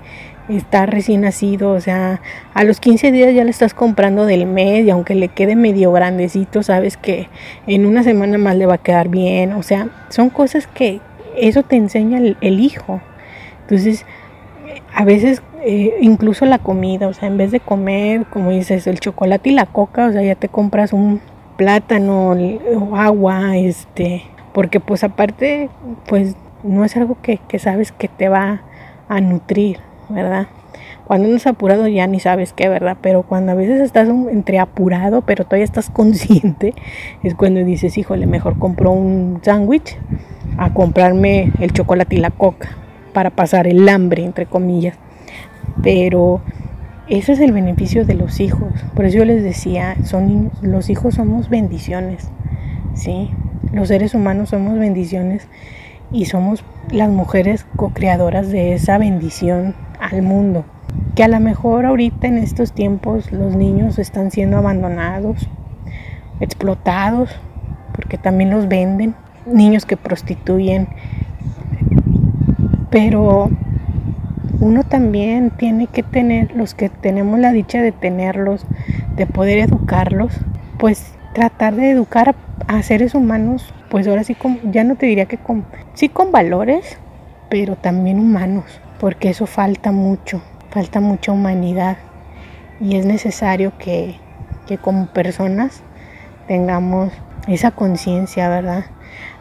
está 0.49 0.87
recién 0.87 1.23
nacido, 1.23 1.73
o 1.73 1.81
sea, 1.81 2.21
a 2.55 2.65
los 2.65 2.81
15 2.81 3.13
días 3.13 3.35
ya 3.35 3.45
le 3.45 3.51
estás 3.51 3.75
comprando 3.75 4.27
del 4.27 4.47
mes 4.47 4.87
y 4.87 4.91
aunque 4.91 5.15
le 5.15 5.29
quede 5.29 5.57
medio 5.57 5.93
grandecito, 5.93 6.63
sabes 6.63 6.97
que 6.97 7.29
en 7.67 7.87
una 7.87 8.03
semana 8.03 8.39
más 8.39 8.57
le 8.57 8.67
va 8.67 8.75
a 8.75 8.79
quedar 8.79 9.09
bien, 9.09 9.53
o 9.53 9.63
sea, 9.63 9.89
son 10.09 10.31
cosas 10.31 10.67
que 10.67 11.01
eso 11.37 11.63
te 11.63 11.77
enseña 11.77 12.19
el, 12.19 12.61
hijo. 12.61 13.01
Entonces, 13.63 14.07
a 14.95 15.05
veces 15.05 15.43
eh, 15.63 15.97
incluso 16.01 16.47
la 16.47 16.59
comida, 16.59 17.09
o 17.09 17.13
sea, 17.13 17.29
en 17.29 17.37
vez 17.37 17.51
de 17.51 17.61
comer, 17.61 18.27
como 18.27 18.51
dices, 18.51 18.87
el 18.87 19.01
chocolate 19.01 19.51
y 19.51 19.53
la 19.53 19.67
coca, 19.67 20.07
o 20.07 20.13
sea, 20.13 20.23
ya 20.23 20.35
te 20.35 20.49
compras 20.49 20.93
un 20.93 21.21
plátano 21.57 22.31
o 22.31 22.97
agua, 22.97 23.57
este, 23.57 24.23
porque 24.53 24.81
pues 24.81 25.05
aparte, 25.05 25.69
pues 26.07 26.37
no 26.63 26.85
es 26.85 26.97
algo 26.97 27.17
que, 27.21 27.39
que 27.49 27.59
sabes 27.59 27.93
que 27.93 28.09
te 28.09 28.29
va 28.29 28.63
a 29.09 29.21
nutrir. 29.21 29.79
¿Verdad? 30.09 30.49
Cuando 31.07 31.29
es 31.29 31.47
apurado 31.47 31.87
ya 31.87 32.07
ni 32.07 32.19
sabes 32.19 32.53
qué, 32.53 32.69
¿verdad? 32.69 32.97
Pero 33.01 33.23
cuando 33.23 33.53
a 33.53 33.55
veces 33.55 33.81
estás 33.81 34.09
entre 34.09 34.59
apurado, 34.59 35.23
pero 35.23 35.45
todavía 35.45 35.65
estás 35.65 35.89
consciente, 35.93 36.75
es 37.23 37.35
cuando 37.35 37.65
dices, 37.65 37.97
híjole, 37.97 38.27
mejor 38.27 38.59
compro 38.59 38.91
un 38.91 39.41
sándwich 39.43 39.97
a 40.59 40.73
comprarme 40.73 41.53
el 41.61 41.73
chocolate 41.73 42.17
y 42.17 42.19
la 42.19 42.31
coca 42.31 42.71
para 43.13 43.31
pasar 43.31 43.67
el 43.67 43.89
hambre, 43.89 44.25
entre 44.25 44.47
comillas. 44.47 44.97
Pero 45.83 46.41
ese 47.09 47.33
es 47.33 47.41
el 47.41 47.53
beneficio 47.53 48.05
de 48.05 48.15
los 48.15 48.41
hijos. 48.41 48.73
Por 48.95 49.05
eso 49.05 49.19
yo 49.19 49.25
les 49.25 49.43
decía, 49.43 49.97
son, 50.05 50.51
los 50.61 50.91
hijos 50.91 51.15
somos 51.15 51.49
bendiciones, 51.49 52.29
¿sí? 52.95 53.31
Los 53.73 53.89
seres 53.89 54.15
humanos 54.15 54.51
somos 54.51 54.79
bendiciones 54.79 55.47
y 56.13 56.27
somos 56.27 56.65
las 56.91 57.11
mujeres 57.11 57.67
co-creadoras 57.77 58.49
de 58.51 58.75
esa 58.75 58.99
bendición 58.99 59.75
al 60.01 60.23
mundo. 60.23 60.65
Que 61.15 61.25
a 61.25 61.29
lo 61.29 61.41
mejor 61.41 61.87
ahorita 61.87 62.27
en 62.27 62.39
estos 62.39 62.73
tiempos 62.73 63.33
los 63.33 63.57
niños 63.57 63.99
están 63.99 64.31
siendo 64.31 64.59
abandonados, 64.59 65.49
explotados, 66.41 67.31
porque 67.93 68.19
también 68.19 68.51
los 68.51 68.69
venden, 68.69 69.15
niños 69.47 69.87
que 69.87 69.97
prostituyen. 69.97 70.89
Pero 72.91 73.51
uno 74.61 74.85
también 74.85 75.51
tiene 75.51 75.87
que 75.87 76.03
tener, 76.03 76.55
los 76.55 76.75
que 76.75 76.89
tenemos 76.89 77.39
la 77.39 77.53
dicha 77.53 77.83
de 77.83 77.93
tenerlos, 77.93 78.67
de 79.17 79.27
poder 79.27 79.59
educarlos, 79.59 80.33
pues 80.79 81.16
tratar 81.37 81.75
de 81.75 81.91
educar 81.91 82.35
a, 82.67 82.83
seres 82.83 83.15
humanos, 83.15 83.75
pues 83.91 84.09
ahora 84.09 84.25
sí, 84.25 84.35
con, 84.35 84.73
ya 84.73 84.85
no 84.85 84.97
te 84.97 85.05
diría 85.05 85.27
que 85.27 85.37
con, 85.37 85.67
sí 85.93 86.09
con 86.09 86.33
valores, 86.33 86.97
pero 87.51 87.77
también 87.77 88.19
humanos 88.19 88.81
porque 88.99 89.29
eso 89.29 89.45
falta 89.45 89.93
mucho, 89.93 90.41
falta 90.71 91.01
mucha 91.01 91.33
humanidad 91.33 91.99
y 92.81 92.97
es 92.97 93.05
necesario 93.05 93.75
que, 93.77 94.19
como 94.81 95.09
personas 95.09 95.83
tengamos 96.49 97.13
esa 97.49 97.71
conciencia, 97.71 98.49
¿verdad? 98.49 98.87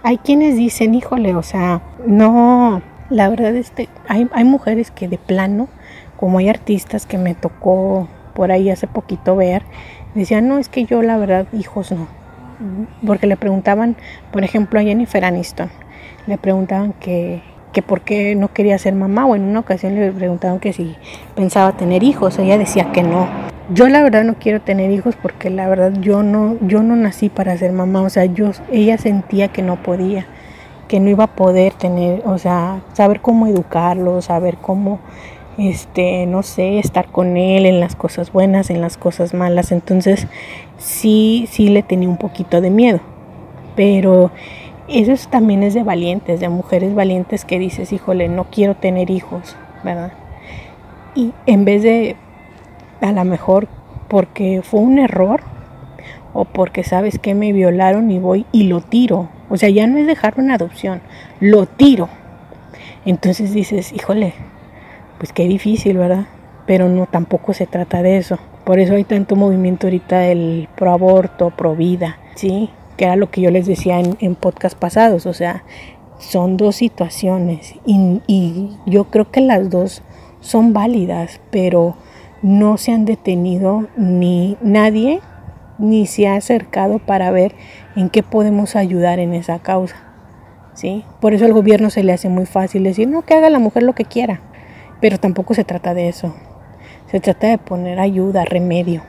Hay 0.03 0.17
quienes 0.17 0.57
dicen, 0.57 0.95
híjole, 0.95 1.33
o 1.33 1.43
sea, 1.43 1.81
no, 2.05 2.81
la 3.09 3.29
verdad 3.29 3.55
este, 3.55 3.87
hay, 4.09 4.27
hay 4.33 4.43
mujeres 4.43 4.91
que 4.91 5.07
de 5.07 5.17
plano, 5.17 5.69
como 6.17 6.39
hay 6.39 6.49
artistas 6.49 7.05
que 7.05 7.17
me 7.17 7.35
tocó 7.35 8.09
por 8.33 8.51
ahí 8.51 8.69
hace 8.69 8.85
poquito 8.85 9.37
ver, 9.37 9.63
decían, 10.15 10.47
no, 10.47 10.57
es 10.57 10.69
que 10.69 10.85
yo 10.85 11.01
la 11.01 11.17
verdad, 11.17 11.45
hijos 11.53 11.91
no. 11.91 12.07
Porque 13.05 13.27
le 13.27 13.37
preguntaban, 13.37 13.95
por 14.31 14.43
ejemplo, 14.43 14.79
a 14.79 14.83
Jennifer 14.83 15.23
Aniston, 15.25 15.69
le 16.25 16.37
preguntaban 16.37 16.93
que, 16.93 17.41
que 17.73 17.81
por 17.81 18.01
qué 18.01 18.35
no 18.35 18.53
quería 18.53 18.77
ser 18.77 18.95
mamá 18.95 19.25
o 19.25 19.35
en 19.35 19.43
una 19.43 19.59
ocasión 19.59 19.95
le 19.95 20.11
preguntaron 20.11 20.59
que 20.59 20.71
si 20.71 20.95
pensaba 21.35 21.73
tener 21.73 22.03
hijos, 22.03 22.39
ella 22.39 22.57
decía 22.57 22.93
que 22.93 23.03
no. 23.03 23.27
Yo 23.73 23.89
la 23.89 24.01
verdad 24.01 24.23
no 24.23 24.35
quiero 24.35 24.61
tener 24.61 24.91
hijos 24.91 25.15
porque 25.21 25.49
la 25.49 25.67
verdad 25.67 25.91
yo 25.99 26.23
no 26.23 26.55
yo 26.61 26.83
no 26.83 26.95
nací 26.95 27.29
para 27.29 27.57
ser 27.57 27.73
mamá, 27.73 28.03
o 28.03 28.09
sea, 28.09 28.25
yo 28.25 28.51
ella 28.71 28.97
sentía 28.97 29.49
que 29.49 29.61
no 29.61 29.75
podía, 29.75 30.25
que 30.87 31.01
no 31.01 31.09
iba 31.09 31.25
a 31.25 31.35
poder 31.35 31.73
tener, 31.73 32.21
o 32.25 32.37
sea, 32.37 32.81
saber 32.93 33.19
cómo 33.19 33.47
educarlo, 33.47 34.21
saber 34.21 34.55
cómo 34.55 34.99
este, 35.57 36.25
no 36.25 36.43
sé, 36.43 36.79
estar 36.79 37.07
con 37.07 37.37
él 37.37 37.65
en 37.65 37.79
las 37.79 37.95
cosas 37.95 38.31
buenas, 38.31 38.69
en 38.69 38.81
las 38.81 38.97
cosas 38.97 39.33
malas. 39.33 39.71
Entonces, 39.71 40.27
sí, 40.77 41.47
sí 41.49 41.69
le 41.69 41.83
tenía 41.83 42.09
un 42.09 42.17
poquito 42.17 42.61
de 42.61 42.69
miedo. 42.69 42.99
Pero 43.75 44.31
Eso 44.87 45.13
también 45.29 45.63
es 45.63 45.73
de 45.73 45.83
valientes, 45.83 46.39
de 46.39 46.49
mujeres 46.49 46.93
valientes 46.93 47.43
que 47.45 47.57
dices, 47.59 47.91
híjole, 47.91 48.27
no 48.29 48.45
quiero 48.51 48.75
tener 48.75 49.09
hijos, 49.09 49.55
¿verdad? 49.83 50.13
Y 51.15 51.33
en 51.47 51.65
vez 51.65 51.81
de, 51.83 52.17
a 53.01 53.11
lo 53.11 53.23
mejor 53.25 53.67
porque 54.07 54.61
fue 54.63 54.81
un 54.81 54.99
error 54.99 55.41
o 56.33 56.45
porque 56.45 56.83
sabes 56.83 57.17
que 57.19 57.33
me 57.33 57.53
violaron 57.53 58.11
y 58.11 58.19
voy 58.19 58.45
y 58.51 58.63
lo 58.65 58.81
tiro. 58.81 59.29
O 59.49 59.57
sea, 59.57 59.69
ya 59.69 59.87
no 59.87 59.97
es 59.97 60.07
dejar 60.07 60.35
una 60.37 60.55
adopción, 60.55 61.01
lo 61.39 61.65
tiro. 61.65 62.09
Entonces 63.05 63.53
dices, 63.53 63.93
híjole, 63.93 64.33
pues 65.17 65.33
qué 65.33 65.47
difícil, 65.47 65.97
¿verdad? 65.97 66.25
Pero 66.65 66.89
no, 66.89 67.05
tampoco 67.05 67.53
se 67.53 67.67
trata 67.67 68.01
de 68.01 68.17
eso. 68.17 68.37
Por 68.65 68.79
eso 68.79 68.95
hay 68.95 69.03
tanto 69.03 69.35
movimiento 69.35 69.87
ahorita 69.87 70.19
del 70.19 70.67
pro 70.75 70.91
aborto, 70.91 71.51
pro 71.51 71.75
vida, 71.75 72.17
¿sí? 72.35 72.69
Que 72.97 73.05
era 73.05 73.15
lo 73.15 73.29
que 73.29 73.41
yo 73.41 73.51
les 73.51 73.67
decía 73.67 73.99
en, 73.99 74.17
en 74.19 74.35
podcast 74.35 74.77
pasados. 74.77 75.25
O 75.25 75.33
sea, 75.33 75.63
son 76.17 76.57
dos 76.57 76.77
situaciones 76.77 77.75
y, 77.85 78.21
y 78.27 78.71
yo 78.85 79.05
creo 79.05 79.29
que 79.29 79.41
las 79.41 79.69
dos 79.69 80.01
son 80.41 80.73
válidas, 80.73 81.39
pero 81.51 81.95
no 82.41 82.77
se 82.77 82.91
han 82.91 83.05
detenido 83.05 83.87
ni 83.97 84.57
nadie 84.61 85.21
ni 85.77 86.05
se 86.05 86.27
ha 86.27 86.35
acercado 86.35 86.99
para 86.99 87.31
ver 87.31 87.53
en 87.95 88.09
qué 88.09 88.23
podemos 88.23 88.75
ayudar 88.75 89.19
en 89.19 89.33
esa 89.33 89.59
causa. 89.59 89.95
¿sí? 90.73 91.03
Por 91.19 91.33
eso 91.33 91.45
al 91.45 91.53
gobierno 91.53 91.89
se 91.89 92.03
le 92.03 92.13
hace 92.13 92.29
muy 92.29 92.45
fácil 92.45 92.83
decir, 92.83 93.07
no, 93.07 93.23
que 93.23 93.33
haga 93.33 93.49
la 93.49 93.59
mujer 93.59 93.83
lo 93.83 93.93
que 93.93 94.05
quiera. 94.05 94.41
Pero 95.05 95.19
tampoco 95.19 95.53
se 95.53 95.63
trata 95.63 95.93
de 95.93 96.07
eso. 96.07 96.33
Se 97.11 97.19
trata 97.19 97.45
de 97.45 97.59
poner 97.59 97.99
ayuda, 97.99 98.43
remedio. 98.43 99.03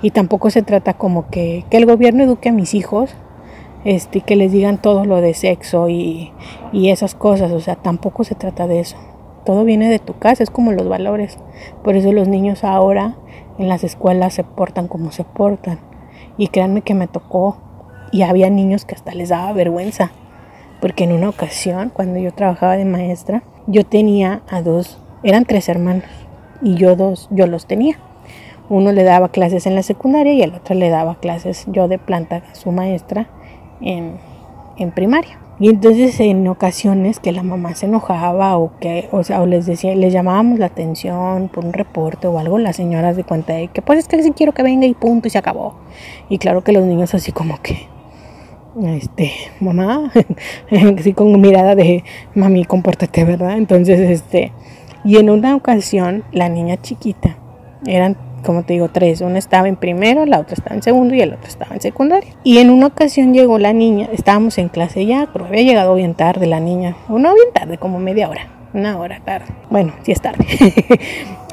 Y 0.00 0.10
tampoco 0.10 0.48
se 0.48 0.62
trata 0.62 0.94
como 0.94 1.28
que, 1.28 1.66
que 1.68 1.76
el 1.76 1.84
gobierno 1.84 2.24
eduque 2.24 2.48
a 2.48 2.52
mis 2.52 2.72
hijos, 2.72 3.14
este, 3.84 4.22
que 4.22 4.34
les 4.34 4.50
digan 4.50 4.80
todo 4.80 5.04
lo 5.04 5.20
de 5.20 5.34
sexo 5.34 5.90
y, 5.90 6.32
y 6.72 6.88
esas 6.88 7.14
cosas. 7.14 7.52
O 7.52 7.60
sea, 7.60 7.76
tampoco 7.76 8.24
se 8.24 8.34
trata 8.34 8.66
de 8.66 8.80
eso. 8.80 8.96
Todo 9.44 9.64
viene 9.64 9.90
de 9.90 9.98
tu 9.98 10.18
casa, 10.18 10.42
es 10.42 10.48
como 10.48 10.72
los 10.72 10.88
valores. 10.88 11.36
Por 11.84 11.96
eso 11.96 12.12
los 12.12 12.28
niños 12.28 12.64
ahora 12.64 13.16
en 13.58 13.68
las 13.68 13.84
escuelas 13.84 14.32
se 14.32 14.44
portan 14.44 14.88
como 14.88 15.12
se 15.12 15.24
portan. 15.24 15.80
Y 16.38 16.48
créanme 16.48 16.80
que 16.80 16.94
me 16.94 17.08
tocó 17.08 17.58
y 18.10 18.22
había 18.22 18.48
niños 18.48 18.86
que 18.86 18.94
hasta 18.94 19.12
les 19.12 19.28
daba 19.28 19.52
vergüenza. 19.52 20.12
Porque 20.80 21.04
en 21.04 21.12
una 21.12 21.28
ocasión, 21.28 21.90
cuando 21.90 22.18
yo 22.18 22.32
trabajaba 22.32 22.78
de 22.78 22.86
maestra, 22.86 23.42
yo 23.66 23.84
tenía 23.84 24.40
a 24.48 24.62
dos, 24.62 24.98
eran 25.22 25.44
tres 25.44 25.68
hermanos 25.68 26.04
y 26.62 26.74
yo 26.74 26.96
dos, 26.96 27.28
yo 27.30 27.46
los 27.46 27.66
tenía. 27.66 27.98
Uno 28.68 28.92
le 28.92 29.02
daba 29.02 29.28
clases 29.28 29.66
en 29.66 29.74
la 29.74 29.82
secundaria 29.82 30.32
y 30.32 30.42
el 30.42 30.54
otro 30.54 30.74
le 30.74 30.88
daba 30.88 31.16
clases 31.16 31.64
yo 31.66 31.88
de 31.88 31.98
planta 31.98 32.42
su 32.52 32.72
maestra 32.72 33.28
en, 33.80 34.16
en 34.78 34.92
primaria. 34.92 35.38
Y 35.58 35.68
entonces 35.68 36.18
en 36.18 36.48
ocasiones 36.48 37.20
que 37.20 37.30
la 37.30 37.42
mamá 37.42 37.74
se 37.74 37.86
enojaba 37.86 38.56
o 38.56 38.72
que, 38.80 39.08
o 39.12 39.22
sea, 39.22 39.42
o 39.42 39.46
les 39.46 39.66
decía, 39.66 39.94
les 39.94 40.12
llamábamos 40.12 40.58
la 40.58 40.66
atención 40.66 41.48
por 41.48 41.64
un 41.64 41.72
reporte 41.72 42.26
o 42.26 42.38
algo, 42.38 42.58
las 42.58 42.76
señoras 42.76 43.16
de 43.16 43.24
cuenta 43.24 43.52
de 43.52 43.68
que 43.68 43.82
pues 43.82 44.00
es 44.00 44.08
que 44.08 44.20
sí 44.22 44.32
quiero 44.32 44.52
que 44.52 44.62
venga 44.62 44.86
y 44.86 44.94
punto 44.94 45.28
y 45.28 45.30
se 45.30 45.38
acabó. 45.38 45.76
Y 46.28 46.38
claro 46.38 46.64
que 46.64 46.72
los 46.72 46.84
niños 46.84 47.14
así 47.14 47.30
como 47.30 47.60
que, 47.62 47.86
este, 48.96 49.30
mamá, 49.60 50.10
así 50.98 51.12
con 51.12 51.40
mirada 51.40 51.74
de 51.74 52.02
mami, 52.34 52.64
compórtate, 52.64 53.24
¿verdad? 53.24 53.56
Entonces, 53.56 54.00
este, 54.00 54.52
y 55.04 55.16
en 55.16 55.30
una 55.30 55.54
ocasión 55.54 56.24
la 56.32 56.48
niña 56.48 56.76
chiquita, 56.80 57.36
eran 57.86 58.16
como 58.42 58.64
te 58.64 58.74
digo, 58.74 58.88
tres. 58.88 59.20
Una 59.20 59.38
estaba 59.38 59.68
en 59.68 59.76
primero, 59.76 60.26
la 60.26 60.40
otra 60.40 60.54
estaba 60.54 60.76
en 60.76 60.82
segundo 60.82 61.14
y 61.14 61.20
el 61.20 61.32
otro 61.32 61.48
estaba 61.48 61.74
en 61.74 61.80
secundaria. 61.80 62.32
Y 62.44 62.58
en 62.58 62.70
una 62.70 62.86
ocasión 62.88 63.32
llegó 63.32 63.58
la 63.58 63.72
niña, 63.72 64.08
estábamos 64.12 64.58
en 64.58 64.68
clase 64.68 65.06
ya, 65.06 65.28
pero 65.32 65.46
había 65.46 65.62
llegado 65.62 65.94
bien 65.94 66.14
tarde 66.14 66.46
la 66.46 66.60
niña. 66.60 66.96
O 67.08 67.18
no 67.18 67.34
bien 67.34 67.52
tarde, 67.54 67.78
como 67.78 67.98
media 67.98 68.28
hora. 68.28 68.48
Una 68.74 68.98
hora 68.98 69.20
tarde. 69.22 69.46
Bueno, 69.70 69.92
sí 70.02 70.12
es 70.12 70.20
tarde. 70.20 70.46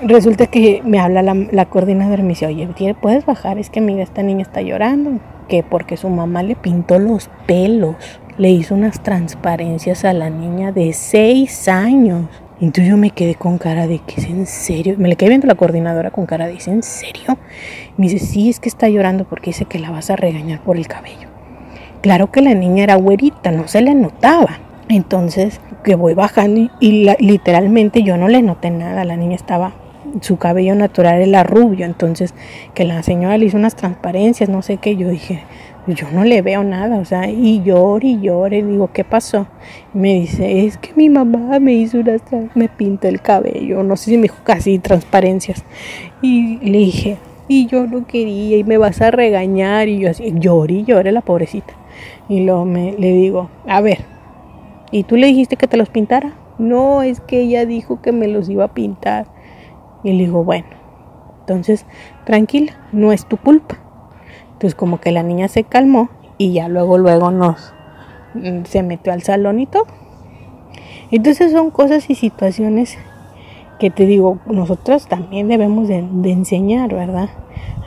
Resulta 0.01 0.47
que 0.47 0.81
me 0.85 0.99
habla 0.99 1.21
la, 1.21 1.33
la 1.33 1.65
coordinadora 1.65 2.21
y 2.21 2.23
me 2.23 2.29
dice, 2.29 2.47
oye, 2.47 2.67
¿puedes 2.93 3.25
bajar? 3.25 3.57
Es 3.57 3.69
que 3.69 3.81
mira, 3.81 4.03
esta 4.03 4.23
niña 4.23 4.43
está 4.43 4.61
llorando. 4.61 5.19
Que 5.49 5.61
porque 5.61 5.97
su 5.97 6.07
mamá 6.07 6.43
le 6.43 6.55
pintó 6.55 6.97
los 6.97 7.29
pelos. 7.45 7.95
Le 8.37 8.51
hizo 8.51 8.73
unas 8.73 9.03
transparencias 9.03 10.05
a 10.05 10.13
la 10.13 10.29
niña 10.29 10.71
de 10.71 10.93
seis 10.93 11.67
años. 11.67 12.27
Entonces 12.61 12.89
yo 12.89 12.97
me 12.97 13.11
quedé 13.11 13.35
con 13.35 13.57
cara 13.57 13.87
de 13.87 13.99
que 13.99 14.19
es 14.19 14.27
en 14.27 14.45
serio. 14.45 14.95
Me 14.97 15.07
le 15.07 15.15
quedé 15.15 15.29
viendo 15.29 15.47
la 15.47 15.55
coordinadora 15.55 16.11
con 16.11 16.25
cara 16.25 16.47
de 16.47 16.55
¿es 16.55 16.67
en 16.67 16.83
serio? 16.83 17.37
Me 17.95 18.09
dice, 18.09 18.25
sí, 18.25 18.49
es 18.49 18.59
que 18.59 18.67
está 18.67 18.89
llorando 18.89 19.23
porque 19.23 19.51
dice 19.51 19.65
que 19.65 19.79
la 19.79 19.91
vas 19.91 20.09
a 20.09 20.17
regañar 20.17 20.61
por 20.61 20.75
el 20.75 20.87
cabello. 20.87 21.29
Claro 22.01 22.31
que 22.31 22.41
la 22.41 22.53
niña 22.53 22.83
era 22.83 22.95
güerita, 22.95 23.51
no 23.51 23.67
se 23.67 23.81
le 23.81 23.95
notaba. 23.95 24.59
Entonces 24.89 25.61
que 25.83 25.95
voy 25.95 26.13
bajando 26.15 26.69
y, 26.81 27.09
literalmente 27.19 28.03
yo 28.03 28.17
no 28.17 28.27
le 28.27 28.41
noté 28.41 28.71
nada. 28.71 29.05
La 29.05 29.15
niña 29.15 29.35
estaba, 29.35 29.71
su 30.19 30.37
cabello 30.37 30.75
natural 30.75 31.21
era 31.21 31.43
rubio. 31.43 31.85
Entonces 31.85 32.33
que 32.73 32.83
la 32.83 33.03
señora 33.03 33.37
le 33.37 33.45
hizo 33.45 33.55
unas 33.55 33.75
transparencias, 33.75 34.49
no 34.49 34.61
sé 34.61 34.77
qué. 34.77 34.97
Yo 34.97 35.07
dije, 35.07 35.43
yo 35.93 36.07
no 36.11 36.23
le 36.23 36.41
veo 36.41 36.63
nada, 36.63 36.97
o 36.97 37.05
sea, 37.05 37.29
y 37.29 37.61
llore 37.63 38.07
y 38.07 38.21
llore, 38.21 38.63
digo, 38.63 38.91
¿qué 38.93 39.03
pasó? 39.03 39.47
me 39.93 40.13
dice, 40.15 40.65
es 40.65 40.77
que 40.77 40.93
mi 40.95 41.09
mamá 41.09 41.59
me 41.59 41.73
hizo 41.73 41.99
unas, 41.99 42.21
me 42.55 42.69
pintó 42.69 43.07
el 43.07 43.21
cabello, 43.21 43.83
no 43.83 43.95
sé 43.95 44.11
si 44.11 44.17
me 44.17 44.23
dijo 44.23 44.37
casi 44.43 44.79
transparencias. 44.79 45.63
Y 46.21 46.57
le 46.57 46.77
dije, 46.79 47.17
y 47.47 47.65
yo 47.67 47.87
no 47.87 48.05
quería, 48.05 48.57
y 48.57 48.63
me 48.63 48.77
vas 48.77 49.01
a 49.01 49.11
regañar, 49.11 49.87
y 49.87 49.99
yo 49.99 50.09
así, 50.09 50.33
lloré 50.35 50.75
y 50.75 50.83
lloré 50.85 51.11
la 51.11 51.21
pobrecita. 51.21 51.73
Y 52.27 52.41
luego 52.41 52.65
me, 52.65 52.93
le 52.97 53.11
digo, 53.11 53.49
a 53.67 53.81
ver, 53.81 53.99
¿y 54.91 55.03
tú 55.03 55.15
le 55.17 55.27
dijiste 55.27 55.55
que 55.55 55.67
te 55.67 55.77
los 55.77 55.89
pintara? 55.89 56.33
No, 56.57 57.01
es 57.01 57.21
que 57.21 57.41
ella 57.41 57.65
dijo 57.65 58.01
que 58.01 58.11
me 58.11 58.27
los 58.27 58.49
iba 58.49 58.65
a 58.65 58.73
pintar. 58.73 59.27
Y 60.03 60.13
le 60.13 60.25
digo, 60.25 60.43
bueno, 60.43 60.67
entonces, 61.41 61.85
tranquila, 62.25 62.77
no 62.91 63.11
es 63.11 63.25
tu 63.25 63.37
culpa 63.37 63.79
entonces 64.59 64.75
como 64.75 64.99
que 64.99 65.13
la 65.13 65.23
niña 65.23 65.47
se 65.47 65.63
calmó 65.63 66.09
y 66.37 66.51
ya 66.51 66.67
luego, 66.67 66.97
luego 66.97 67.31
nos 67.31 67.73
mm, 68.33 68.65
se 68.65 68.83
metió 68.83 69.13
al 69.13 69.23
salón 69.23 69.61
y 69.61 69.67
todo. 69.67 69.85
Entonces 71.11 71.53
son 71.53 71.71
cosas 71.71 72.09
y 72.09 72.15
situaciones 72.15 72.97
que 73.79 73.89
te 73.89 74.05
digo, 74.05 74.39
nosotros 74.47 75.07
también 75.07 75.47
debemos 75.47 75.87
de, 75.87 75.99
enseñar, 76.25 76.93
¿verdad? 76.93 77.29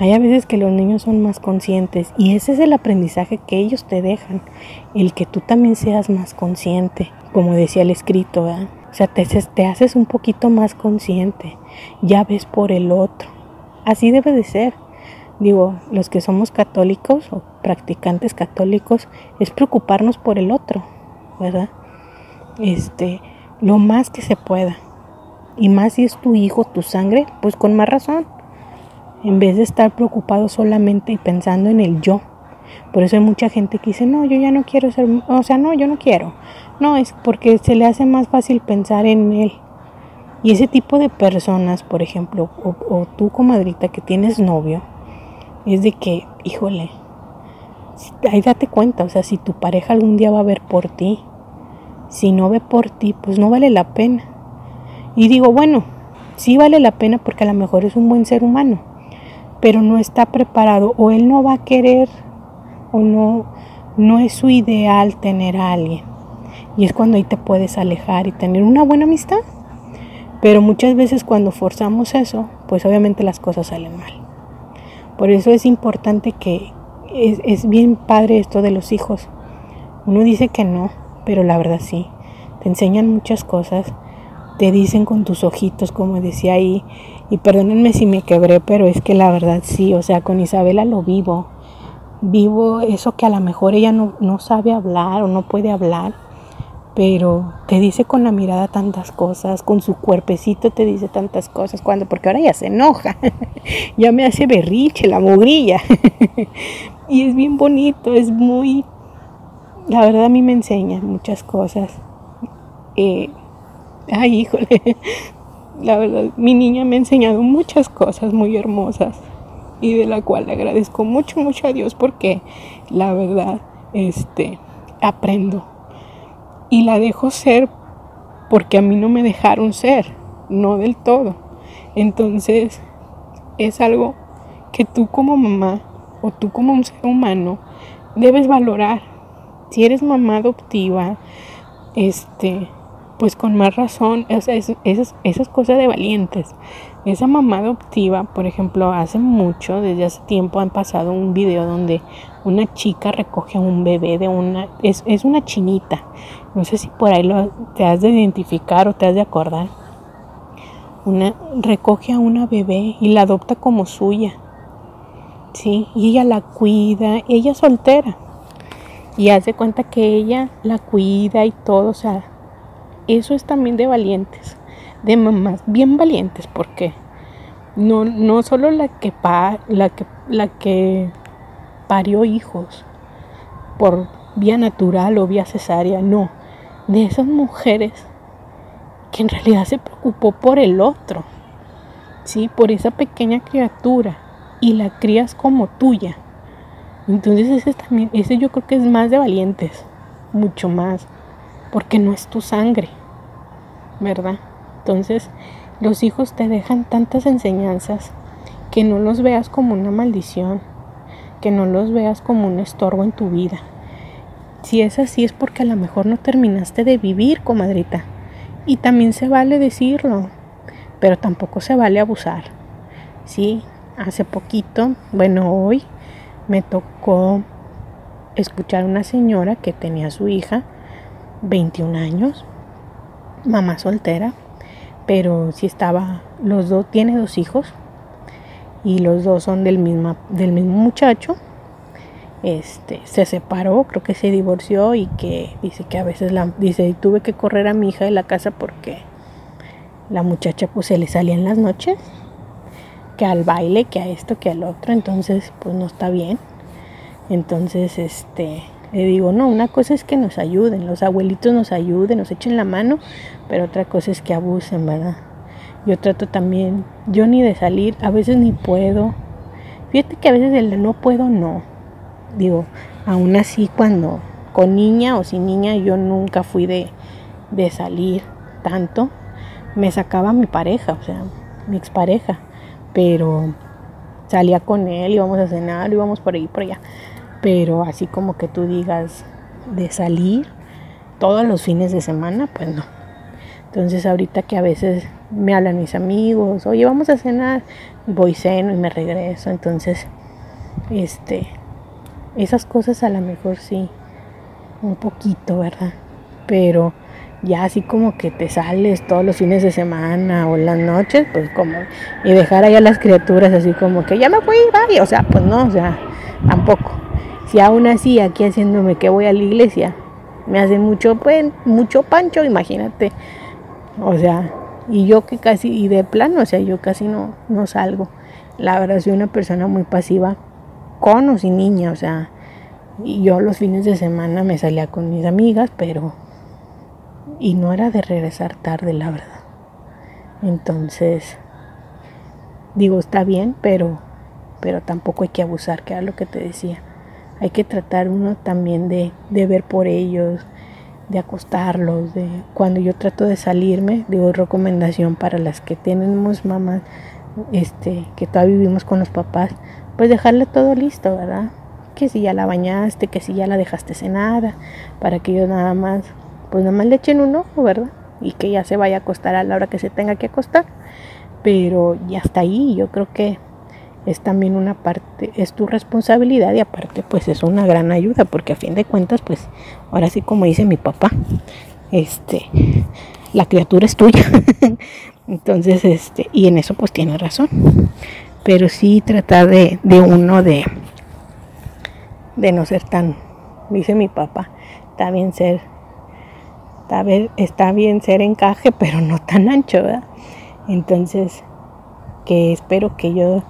Hay 0.01 0.15
a 0.15 0.19
veces 0.19 0.47
que 0.47 0.57
los 0.57 0.73
niños 0.73 1.03
son 1.03 1.21
más 1.21 1.41
conscientes 1.41 2.15
y 2.17 2.35
ese 2.35 2.53
es 2.53 2.59
el 2.59 2.73
aprendizaje 2.73 3.39
que 3.47 3.59
ellos 3.59 3.85
te 3.85 4.01
dejan, 4.01 4.41
el 4.95 5.13
que 5.13 5.27
tú 5.27 5.41
también 5.41 5.77
seas 5.77 6.09
más 6.09 6.33
consciente, 6.33 7.11
como 7.35 7.53
decía 7.53 7.83
el 7.83 7.91
escrito, 7.91 8.45
¿verdad? 8.45 8.69
O 8.91 8.95
sea, 8.95 9.09
te, 9.09 9.27
te 9.27 9.67
haces 9.67 9.95
un 9.95 10.07
poquito 10.07 10.49
más 10.49 10.75
consciente, 10.75 11.59
ya 12.01 12.25
ves 12.25 12.47
por 12.47 12.73
el 12.73 12.93
otro. 12.93 13.29
Así 13.85 14.11
debe 14.11 14.33
de 14.33 14.45
ser 14.45 14.73
digo, 15.43 15.75
los 15.91 16.09
que 16.09 16.21
somos 16.21 16.51
católicos 16.53 17.33
o 17.33 17.43
practicantes 17.63 18.33
católicos, 18.33 19.09
es 19.41 19.51
preocuparnos 19.51 20.17
por 20.17 20.39
el 20.39 20.53
otro, 20.53 20.85
¿verdad? 21.41 21.69
Este, 22.59 23.21
lo 23.61 23.79
más 23.79 24.11
que 24.11 24.23
se 24.23 24.37
pueda. 24.37 24.77
Y 25.57 25.69
más 25.69 25.95
si 25.95 26.05
es 26.05 26.17
tu 26.17 26.35
hijo, 26.35 26.65
tu 26.65 26.83
sangre, 26.83 27.27
pues 27.43 27.57
con 27.57 27.75
más 27.75 27.89
razón. 27.89 28.27
En 29.25 29.39
vez 29.39 29.57
de 29.57 29.63
estar 29.63 29.95
preocupado 29.95 30.49
solamente 30.49 31.13
y 31.13 31.19
pensando 31.19 31.71
en 31.71 31.81
el 31.81 32.01
yo. 32.01 32.21
Por 32.93 33.03
eso 33.03 33.17
hay 33.17 33.23
mucha 33.23 33.49
gente 33.49 33.79
que 33.79 33.91
dice, 33.91 34.07
no, 34.07 34.25
yo 34.25 34.39
ya 34.39 34.51
no 34.51 34.63
quiero 34.63 34.91
ser, 34.93 35.07
o 35.29 35.43
sea, 35.43 35.59
no, 35.59 35.75
yo 35.75 35.87
no 35.87 35.99
quiero. 35.99 36.35
No, 36.81 36.97
es 36.97 37.15
porque 37.25 37.59
se 37.59 37.75
le 37.75 37.85
hace 37.85 38.07
más 38.07 38.29
fácil 38.29 38.61
pensar 38.61 39.07
en 39.07 39.33
él. 39.33 39.53
Y 40.43 40.53
ese 40.53 40.67
tipo 40.69 40.99
de 40.99 41.09
personas, 41.09 41.83
por 41.83 42.03
ejemplo, 42.03 42.51
o, 42.65 42.75
o 42.89 43.07
tú 43.17 43.29
comadrita 43.31 43.89
que 43.89 44.01
tienes 44.01 44.39
novio, 44.39 44.83
es 45.67 45.83
de 45.83 45.93
que, 45.93 46.27
híjole, 46.45 46.91
ahí 48.31 48.41
date 48.41 48.67
cuenta, 48.67 49.05
o 49.05 49.09
sea, 49.09 49.23
si 49.23 49.37
tu 49.37 49.53
pareja 49.53 49.93
algún 49.93 50.17
día 50.17 50.31
va 50.31 50.41
a 50.41 50.45
ver 50.45 50.61
por 50.61 50.89
ti, 50.89 51.21
si 52.09 52.33
no 52.33 52.51
ve 52.51 52.61
por 52.61 52.91
ti, 52.91 53.15
pues 53.15 53.39
no 53.39 53.51
vale 53.51 53.71
la 53.71 53.95
pena. 53.95 54.25
Y 55.17 55.29
digo, 55.29 55.53
bueno, 55.53 55.85
sí 56.37 56.57
vale 56.57 56.81
la 56.81 56.93
pena 56.93 57.19
porque 57.19 57.45
a 57.45 57.47
lo 57.47 57.55
mejor 57.55 57.85
es 57.85 57.97
un 57.97 58.09
buen 58.09 58.27
ser 58.27 58.45
humano, 58.45 58.81
pero 59.61 59.83
no 59.83 59.99
está 59.99 60.27
preparado 60.27 60.95
o 60.97 61.11
él 61.11 61.29
no 61.29 61.43
va 61.43 61.55
a 61.55 61.65
querer 61.65 62.09
o 62.93 63.01
no, 63.01 63.47
no 63.97 64.19
es 64.19 64.33
su 64.33 64.51
ideal 64.51 65.17
tener 65.17 65.57
a 65.57 65.73
alguien. 65.73 66.05
Y 66.77 66.85
es 66.85 66.93
cuando 66.93 67.17
ahí 67.17 67.25
te 67.25 67.37
puedes 67.37 67.79
alejar 67.79 68.27
y 68.27 68.33
tener 68.33 68.63
una 68.63 68.83
buena 68.83 69.05
amistad. 69.05 69.41
Pero 70.41 70.61
muchas 70.61 70.97
veces 70.97 71.23
cuando 71.23 71.53
forzamos 71.53 72.15
eso, 72.15 72.49
pues 72.67 72.85
obviamente 72.85 73.23
las 73.23 73.39
cosas 73.39 73.69
salen 73.69 73.97
mal. 73.97 74.22
Por 75.19 75.31
eso 75.31 75.51
es 75.51 75.67
importante 75.67 76.33
que 76.33 76.73
es, 77.15 77.69
bien 77.69 77.97
padre 77.97 78.39
esto 78.39 78.63
de 78.63 78.71
los 78.71 78.93
hijos. 78.93 79.29
Uno 80.07 80.21
dice 80.21 80.49
que 80.49 80.65
no, 80.65 80.91
pero 81.25 81.45
la 81.45 81.59
verdad 81.59 81.81
sí. 81.81 82.07
Te 82.63 82.69
enseñan 82.69 83.13
muchas 83.13 83.45
cosas, 83.45 83.93
te 84.59 84.73
dicen 84.73 85.05
con 85.05 85.25
tus 85.25 85.45
ojitos, 85.45 85.93
como 85.93 86.21
decía 86.21 86.55
ahí, 86.55 86.85
y 87.31 87.39
perdónenme 87.39 87.93
si 87.93 88.07
me 88.07 88.23
quebré, 88.23 88.61
pero 88.61 88.87
es 88.87 89.01
que 89.01 89.15
la 89.15 89.31
verdad 89.31 89.61
sí, 89.63 89.95
o 89.95 90.03
sea, 90.03 90.21
con 90.21 90.41
Isabela 90.41 90.85
lo 90.85 91.03
vivo. 91.03 91.47
vivo 92.21 92.81
eso 92.81 93.17
que 93.17 93.27
a 93.27 93.31
lo 93.31 93.41
mejor 93.41 93.75
ella 93.75 93.91
no, 93.93 94.15
no 94.21 94.39
sabe 94.39 94.73
hablar 94.73 95.23
o 95.23 95.29
no 95.29 95.43
puede 95.43 95.71
hablar, 95.71 96.15
pero 96.95 97.55
te 97.67 97.81
dice 97.81 98.05
con 98.05 98.23
la 98.23 98.33
mirada 98.33 98.69
tantas 98.69 99.13
cosas, 99.13 99.63
con 99.63 99.81
su 99.81 99.95
cuerpecito 99.95 100.71
te 100.71 100.85
dice 100.85 101.09
tantas 101.09 101.49
cosas, 101.49 101.81
cuando, 101.81 102.07
porque 102.07 102.29
ahora 102.29 102.41
ya 102.41 102.53
se 102.53 102.67
enoja, 102.67 103.17
ya 103.97 104.13
me 104.13 104.27
hace 104.27 104.47
berriche, 104.47 105.09
la 105.09 105.19
mugrilla, 105.19 105.81
y 107.09 107.23
es 107.23 107.35
bien 107.35 107.57
bonito, 107.57 108.13
es 108.13 108.31
muy, 108.31 108.85
la 109.89 110.01
verdad 110.01 110.27
a 110.27 110.29
mí 110.29 110.43
me 110.43 110.53
enseña 110.53 111.01
muchas 111.01 111.43
cosas. 111.43 111.99
Eh, 112.97 113.31
ay, 114.11 114.41
híjole, 114.41 114.67
la 115.83 115.97
verdad, 115.97 116.31
mi 116.37 116.53
niña 116.53 116.85
me 116.85 116.97
ha 116.97 116.99
enseñado 116.99 117.43
muchas 117.43 117.89
cosas 117.89 118.35
muy 118.35 118.57
hermosas 118.57 119.19
y 119.81 119.95
de 119.95 120.05
la 120.05 120.21
cual 120.21 120.47
le 120.47 120.53
agradezco 120.53 121.05
mucho, 121.05 121.41
mucho 121.41 121.67
a 121.67 121.73
Dios 121.73 121.95
porque 121.95 122.43
la 122.91 123.15
verdad, 123.15 123.63
este, 123.95 124.59
aprendo 125.01 125.72
y 126.73 126.85
la 126.85 126.99
dejo 126.99 127.31
ser 127.31 127.69
porque 128.49 128.79
a 128.79 128.81
mí 128.81 128.97
no 128.97 129.11
me 129.11 129.23
dejaron 129.23 129.75
ser, 129.75 130.07
no 130.49 130.79
del 130.79 130.97
todo. 130.97 131.35
Entonces, 131.95 132.81
es 133.59 133.83
algo 133.83 134.15
que 134.73 134.87
tú 134.87 135.07
como 135.07 135.37
mamá 135.37 135.83
o 136.23 136.31
tú 136.31 136.51
como 136.51 136.73
un 136.73 136.83
ser 136.83 137.05
humano 137.05 137.59
debes 138.17 138.49
valorar. 138.49 139.03
Si 139.69 139.85
eres 139.85 140.03
mamá 140.03 140.39
adoptiva, 140.39 141.19
este, 141.95 142.69
pues 143.19 143.37
con 143.37 143.55
más 143.55 143.77
razón, 143.77 144.25
esas, 144.31 144.75
esas 145.25 145.49
cosas 145.51 145.77
de 145.77 145.89
valientes. 145.89 146.55
Esa 147.05 147.27
mamá 147.27 147.59
adoptiva, 147.59 148.25
por 148.25 148.47
ejemplo, 148.47 148.93
hace 148.93 149.19
mucho, 149.19 149.83
desde 149.83 150.07
hace 150.07 150.23
tiempo 150.23 150.61
han 150.61 150.71
pasado 150.71 151.13
un 151.13 151.35
video 151.35 151.67
donde 151.67 152.01
una 152.45 152.73
chica 152.73 153.13
recoge 153.13 153.59
a 153.59 153.61
un 153.61 153.85
bebé 153.85 154.19
de 154.19 154.29
una, 154.29 154.69
es, 154.83 155.03
es 155.07 155.25
una 155.25 155.45
chinita, 155.45 156.05
no 156.55 156.65
sé 156.65 156.77
si 156.77 156.89
por 156.89 157.13
ahí 157.13 157.31
te 157.75 157.85
has 157.85 158.01
de 158.01 158.11
identificar 158.11 158.89
o 158.89 158.95
te 158.95 159.07
has 159.07 159.15
de 159.15 159.21
acordar. 159.21 159.69
Una, 161.05 161.35
recoge 161.61 162.13
a 162.13 162.19
una 162.19 162.47
bebé 162.47 162.97
y 163.01 163.09
la 163.09 163.23
adopta 163.23 163.57
como 163.57 163.87
suya, 163.87 164.35
¿sí? 165.53 165.89
Y 165.95 166.11
ella 166.11 166.25
la 166.25 166.41
cuida, 166.43 167.23
ella 167.29 167.55
soltera, 167.55 168.17
y 169.17 169.31
hace 169.31 169.55
cuenta 169.55 169.85
que 169.85 170.15
ella 170.15 170.51
la 170.63 170.79
cuida 170.79 171.45
y 171.45 171.51
todo, 171.51 171.91
o 171.91 171.95
sea, 171.95 172.25
eso 173.09 173.35
es 173.35 173.45
también 173.45 173.77
de 173.77 173.87
valientes, 173.87 174.57
de 175.03 175.17
mamás 175.17 175.63
bien 175.67 175.97
valientes, 175.97 176.47
porque 176.47 176.95
no, 177.75 178.05
no 178.05 178.43
solo 178.43 178.71
la 178.71 178.89
que, 178.89 179.13
la, 179.69 179.89
que, 179.89 180.07
la 180.29 180.49
que 180.49 181.11
parió 181.89 182.25
hijos 182.25 182.85
por 183.79 184.07
vía 184.37 184.57
natural 184.57 185.19
o 185.19 185.27
vía 185.27 185.45
cesárea, 185.45 186.01
no, 186.01 186.31
de 186.93 187.05
esas 187.05 187.27
mujeres 187.27 187.93
que 189.11 189.23
en 189.23 189.29
realidad 189.29 189.65
se 189.65 189.79
preocupó 189.79 190.33
por 190.33 190.59
el 190.59 190.81
otro, 190.81 191.25
¿sí? 192.25 192.49
por 192.49 192.71
esa 192.71 192.91
pequeña 192.91 193.41
criatura 193.41 194.19
y 194.61 194.75
la 194.75 194.99
crías 194.99 195.35
como 195.35 195.67
tuya. 195.67 196.17
Entonces 197.09 197.49
ese 197.49 197.75
también, 197.75 198.11
ese 198.13 198.39
yo 198.39 198.51
creo 198.51 198.67
que 198.67 198.77
es 198.77 198.83
más 198.83 199.11
de 199.11 199.19
valientes, 199.19 199.85
mucho 200.33 200.69
más 200.69 201.07
porque 201.73 201.99
no 201.99 202.13
es 202.13 202.27
tu 202.27 202.43
sangre, 202.43 202.89
¿verdad? 203.99 204.39
Entonces, 204.79 205.31
los 205.81 206.03
hijos 206.03 206.35
te 206.35 206.47
dejan 206.47 206.85
tantas 206.85 207.25
enseñanzas 207.25 208.13
que 208.71 208.85
no 208.85 208.99
los 208.99 209.23
veas 209.23 209.49
como 209.49 209.73
una 209.73 209.91
maldición, 209.91 210.61
que 211.41 211.51
no 211.51 211.65
los 211.65 211.93
veas 211.93 212.21
como 212.21 212.47
un 212.47 212.61
estorbo 212.61 213.05
en 213.05 213.13
tu 213.13 213.31
vida. 213.31 213.61
Si 214.63 214.81
es 214.81 214.99
así 214.99 215.25
es 215.25 215.33
porque 215.33 215.63
a 215.63 215.67
lo 215.67 215.77
mejor 215.77 216.07
no 216.07 216.17
terminaste 216.17 216.85
de 216.85 216.99
vivir, 216.99 217.41
comadrita. 217.43 218.05
Y 218.65 218.77
también 218.77 219.13
se 219.13 219.29
vale 219.29 219.59
decirlo, 219.59 220.31
pero 221.01 221.19
tampoco 221.19 221.61
se 221.61 221.75
vale 221.75 221.99
abusar. 221.99 222.45
Sí, 223.25 223.63
hace 223.97 224.25
poquito, 224.25 224.93
bueno, 225.13 225.53
hoy 225.53 225.83
me 226.49 226.63
tocó 226.63 227.43
escuchar 228.37 228.83
a 228.83 228.87
una 228.87 229.05
señora 229.05 229.57
que 229.57 229.73
tenía 229.73 230.09
a 230.09 230.11
su 230.11 230.29
hija 230.29 230.63
21 231.43 231.99
años, 231.99 232.45
mamá 233.45 233.79
soltera, 233.79 234.33
pero 235.07 235.53
si 235.53 235.67
estaba, 235.67 236.23
los 236.43 236.69
dos, 236.69 236.91
tiene 236.91 237.17
dos 237.17 237.37
hijos 237.37 237.73
y 238.85 238.99
los 238.99 239.25
dos 239.25 239.45
son 239.45 239.65
del 239.65 239.79
mismo, 239.79 240.17
del 240.29 240.53
mismo 240.53 240.77
muchacho. 240.77 241.37
Este, 242.43 243.01
se 243.05 243.25
separó, 243.25 243.85
creo 243.85 244.03
que 244.03 244.15
se 244.15 244.31
divorció 244.31 244.97
y 244.97 245.07
que 245.07 245.57
dice 245.63 245.85
que 245.85 245.99
a 245.99 246.05
veces 246.05 246.33
la, 246.33 246.53
dice, 246.59 246.95
tuve 246.99 247.21
que 247.21 247.35
correr 247.35 247.69
a 247.69 247.75
mi 247.75 247.91
hija 247.91 248.05
de 248.05 248.11
la 248.11 248.25
casa 248.25 248.51
porque 248.51 248.99
la 250.11 250.23
muchacha 250.23 250.67
pues 250.67 250.87
se 250.87 250.99
le 250.99 251.07
salía 251.07 251.35
en 251.35 251.45
las 251.45 251.57
noches, 251.57 251.99
que 253.17 253.25
al 253.27 253.45
baile, 253.45 253.85
que 253.85 254.01
a 254.01 254.09
esto, 254.09 254.39
que 254.41 254.51
al 254.51 254.65
otro, 254.65 254.93
entonces 254.93 255.53
pues 255.61 255.75
no 255.75 255.87
está 255.87 256.11
bien. 256.11 256.39
Entonces, 257.29 257.99
este, 257.99 258.63
le 258.93 259.05
digo, 259.07 259.33
no, 259.33 259.49
una 259.49 259.69
cosa 259.69 259.95
es 259.95 260.05
que 260.05 260.17
nos 260.17 260.39
ayuden, 260.39 260.87
los 260.87 261.03
abuelitos 261.03 261.53
nos 261.53 261.73
ayuden, 261.73 262.19
nos 262.19 262.31
echen 262.31 262.57
la 262.57 262.65
mano, 262.65 262.99
pero 263.49 263.65
otra 263.65 263.85
cosa 263.85 264.11
es 264.11 264.21
que 264.21 264.35
abusen, 264.35 264.85
¿verdad? 264.85 265.17
Yo 265.87 265.99
trato 265.99 266.29
también, 266.29 266.85
yo 267.07 267.27
ni 267.27 267.43
de 267.43 267.55
salir, 267.55 267.97
a 268.03 268.11
veces 268.11 268.37
ni 268.37 268.53
puedo. 268.53 269.15
Fíjate 269.91 270.17
que 270.17 270.29
a 270.29 270.33
veces 270.33 270.53
el 270.53 270.83
no 270.83 270.93
puedo, 270.93 271.29
no. 271.29 271.63
Digo, 272.37 272.65
aún 273.07 273.37
así 273.37 273.69
cuando 273.77 274.21
con 274.53 274.77
niña 274.77 275.19
o 275.19 275.25
sin 275.25 275.47
niña 275.47 275.75
yo 275.77 275.97
nunca 275.97 276.43
fui 276.43 276.67
de, 276.67 276.91
de 277.51 277.71
salir 277.71 278.23
tanto. 278.63 279.11
Me 279.75 279.91
sacaba 279.91 280.33
mi 280.33 280.47
pareja, 280.47 280.93
o 281.01 281.03
sea, 281.03 281.23
mi 281.67 281.77
expareja, 281.77 282.39
pero 282.93 283.55
salía 284.27 284.61
con 284.61 284.89
él, 284.89 285.13
íbamos 285.13 285.39
a 285.39 285.47
cenar, 285.47 285.93
íbamos 285.93 286.21
por 286.21 286.35
ahí, 286.35 286.47
por 286.47 286.63
allá 286.63 286.79
pero 287.43 287.83
así 287.83 288.07
como 288.07 288.39
que 288.39 288.49
tú 288.49 288.67
digas 288.67 289.27
de 289.75 289.91
salir 289.91 290.47
todos 291.19 291.45
los 291.45 291.63
fines 291.63 291.93
de 291.93 292.01
semana, 292.01 292.49
pues 292.51 292.69
no. 292.75 292.85
Entonces 293.67 294.07
ahorita 294.07 294.43
que 294.43 294.57
a 294.57 294.63
veces 294.63 295.05
me 295.31 295.55
hablan 295.55 295.79
mis 295.79 295.95
amigos, 295.95 296.67
oye, 296.67 296.85
vamos 296.85 297.09
a 297.11 297.19
cenar, 297.19 297.63
voy 298.07 298.35
ceno 298.35 298.73
y 298.73 298.77
me 298.77 298.91
regreso. 298.91 299.51
Entonces, 299.51 300.07
este, 300.91 301.49
esas 302.37 302.65
cosas 302.65 303.03
a 303.03 303.09
lo 303.09 303.21
mejor 303.21 303.57
sí, 303.57 303.89
un 304.83 304.97
poquito, 304.97 305.59
¿verdad? 305.59 305.93
Pero 306.47 306.93
ya 307.43 307.65
así 307.65 307.83
como 307.83 308.17
que 308.17 308.31
te 308.31 308.49
sales 308.49 309.07
todos 309.07 309.25
los 309.25 309.37
fines 309.37 309.63
de 309.63 309.71
semana 309.71 310.49
o 310.49 310.57
las 310.57 310.79
noches, 310.79 311.27
pues 311.33 311.51
como, 311.51 311.77
y 312.25 312.33
dejar 312.33 312.65
ahí 312.65 312.75
a 312.75 312.81
las 312.81 312.99
criaturas 312.99 313.53
así 313.53 313.73
como 313.73 314.05
que 314.05 314.19
ya 314.19 314.29
me 314.29 314.41
fui, 314.41 314.57
vaya, 314.73 315.03
o 315.03 315.07
sea, 315.07 315.23
pues 315.25 315.45
no, 315.45 315.67
o 315.67 315.71
sea, 315.71 315.99
tampoco. 316.47 316.93
Si 317.47 317.61
aún 317.61 317.87
así 317.87 318.21
aquí 318.21 318.45
haciéndome 318.45 318.95
que 318.95 319.09
voy 319.09 319.27
a 319.27 319.33
la 319.33 319.43
iglesia, 319.43 319.95
me 320.47 320.61
hacen 320.61 320.81
mucho, 320.81 321.17
pues, 321.17 321.47
mucho 321.65 322.03
pancho, 322.03 322.45
imagínate. 322.45 323.13
O 324.01 324.17
sea, 324.17 324.51
y 324.89 325.07
yo 325.07 325.27
que 325.27 325.39
casi, 325.39 325.69
y 325.69 325.89
de 325.89 326.05
plano, 326.05 326.41
o 326.43 326.47
sea, 326.47 326.61
yo 326.61 326.81
casi 326.81 327.07
no, 327.07 327.35
no 327.49 327.67
salgo. 327.67 328.09
La 328.59 328.79
verdad 328.81 329.01
soy 329.01 329.13
una 329.13 329.27
persona 329.27 329.67
muy 329.67 329.83
pasiva, 329.83 330.37
con 331.03 331.29
o 331.29 331.37
sin 331.37 331.87
o 331.87 331.97
sea, 331.97 332.31
yo 333.05 333.41
los 333.41 333.59
fines 333.59 333.85
de 333.85 333.97
semana 333.97 334.43
me 334.43 334.57
salía 334.57 334.87
con 334.87 335.11
mis 335.11 335.27
amigas, 335.27 335.71
pero, 335.77 336.15
y 337.39 337.53
no 337.53 337.75
era 337.75 337.91
de 337.91 338.01
regresar 338.01 338.57
tarde, 338.57 338.95
la 338.95 339.11
verdad. 339.11 339.41
Entonces, 340.43 341.37
digo, 342.75 342.99
está 342.99 343.25
bien, 343.25 343.55
pero, 343.61 343.99
pero 344.61 344.81
tampoco 344.81 345.25
hay 345.25 345.29
que 345.29 345.43
abusar, 345.43 345.83
que 345.83 345.93
era 345.93 346.01
lo 346.01 346.17
que 346.17 346.25
te 346.25 346.39
decía 346.39 346.81
hay 347.43 347.51
que 347.51 347.65
tratar 347.65 348.09
uno 348.09 348.37
también 348.37 348.89
de, 348.89 349.11
ver 349.31 349.65
por 349.65 349.89
ellos, 349.89 350.47
de 351.09 351.19
acostarlos, 351.19 352.15
de 352.15 352.29
cuando 352.55 352.79
yo 352.79 352.95
trato 352.95 353.25
de 353.25 353.35
salirme, 353.35 354.05
digo 354.07 354.33
recomendación 354.33 355.17
para 355.17 355.39
las 355.39 355.61
que 355.61 355.75
tenemos 355.75 356.45
mamás, 356.45 356.83
este, 357.51 358.07
que 358.15 358.29
todavía 358.29 358.59
vivimos 358.59 358.85
con 358.85 359.01
los 359.01 359.09
papás, 359.09 359.51
pues 359.97 360.09
dejarle 360.09 360.47
todo 360.47 360.75
listo, 360.75 361.17
¿verdad? 361.17 361.51
Que 361.95 362.09
si 362.09 362.23
ya 362.23 362.35
la 362.35 362.47
bañaste, 362.47 363.07
que 363.07 363.21
si 363.21 363.35
ya 363.35 363.47
la 363.47 363.57
dejaste 363.57 363.95
cenada, 363.95 364.55
para 365.01 365.19
que 365.19 365.33
ellos 365.33 365.49
nada 365.49 365.75
más, 365.75 366.05
pues 366.51 366.65
nada 366.65 366.77
más 366.77 366.87
le 366.87 366.97
echen 366.97 367.21
un 367.21 367.37
ojo, 367.37 367.63
¿verdad? 367.63 367.91
Y 368.21 368.33
que 368.33 368.51
ya 368.51 368.65
se 368.65 368.77
vaya 368.77 368.97
a 368.97 369.01
acostar 369.01 369.35
a 369.35 369.45
la 369.45 369.57
hora 369.57 369.67
que 369.67 369.79
se 369.79 369.91
tenga 369.91 370.17
que 370.17 370.27
acostar. 370.27 370.65
Pero 371.43 371.97
ya 372.09 372.19
está 372.19 372.41
ahí, 372.41 372.77
yo 372.77 372.89
creo 372.89 373.09
que 373.13 373.39
es 374.07 374.21
también 374.21 374.57
una 374.57 374.75
parte, 374.75 375.33
es 375.37 375.53
tu 375.53 375.67
responsabilidad 375.67 376.53
y 376.55 376.61
aparte 376.61 377.05
pues 377.07 377.29
es 377.29 377.43
una 377.43 377.67
gran 377.67 377.93
ayuda 377.93 378.25
porque 378.25 378.53
a 378.53 378.57
fin 378.57 378.75
de 378.75 378.85
cuentas 378.85 379.21
pues 379.23 379.47
ahora 379.93 380.11
sí 380.11 380.23
como 380.23 380.45
dice 380.45 380.65
mi 380.65 380.77
papá, 380.77 381.11
este, 381.93 382.47
la 383.33 383.47
criatura 383.47 383.87
es 383.87 383.97
tuya. 383.97 384.25
Entonces, 385.29 385.85
este, 385.85 386.29
y 386.33 386.49
en 386.49 386.59
eso 386.59 386.75
pues 386.75 386.93
tiene 386.93 387.17
razón. 387.17 387.49
Pero 388.45 388.69
sí 388.69 389.01
tratar 389.01 389.47
de, 389.47 389.79
de 389.83 390.01
uno 390.01 390.43
de, 390.43 390.65
de 392.37 392.53
no 392.53 392.65
ser 392.67 392.83
tan, 392.83 393.17
dice 393.71 393.95
mi 393.95 394.09
papá, 394.09 394.51
está 394.91 395.11
bien 395.11 395.33
ser, 395.33 395.61
está 396.83 397.03
bien, 397.03 397.31
está 397.37 397.73
bien 397.73 398.03
ser 398.03 398.21
encaje, 398.23 398.73
pero 398.79 399.01
no 399.01 399.19
tan 399.19 399.49
ancho, 399.49 399.83
¿verdad? 399.83 400.05
Entonces, 400.69 401.45
que 402.25 402.53
espero 402.53 402.97
que 402.97 403.15
yo 403.15 403.43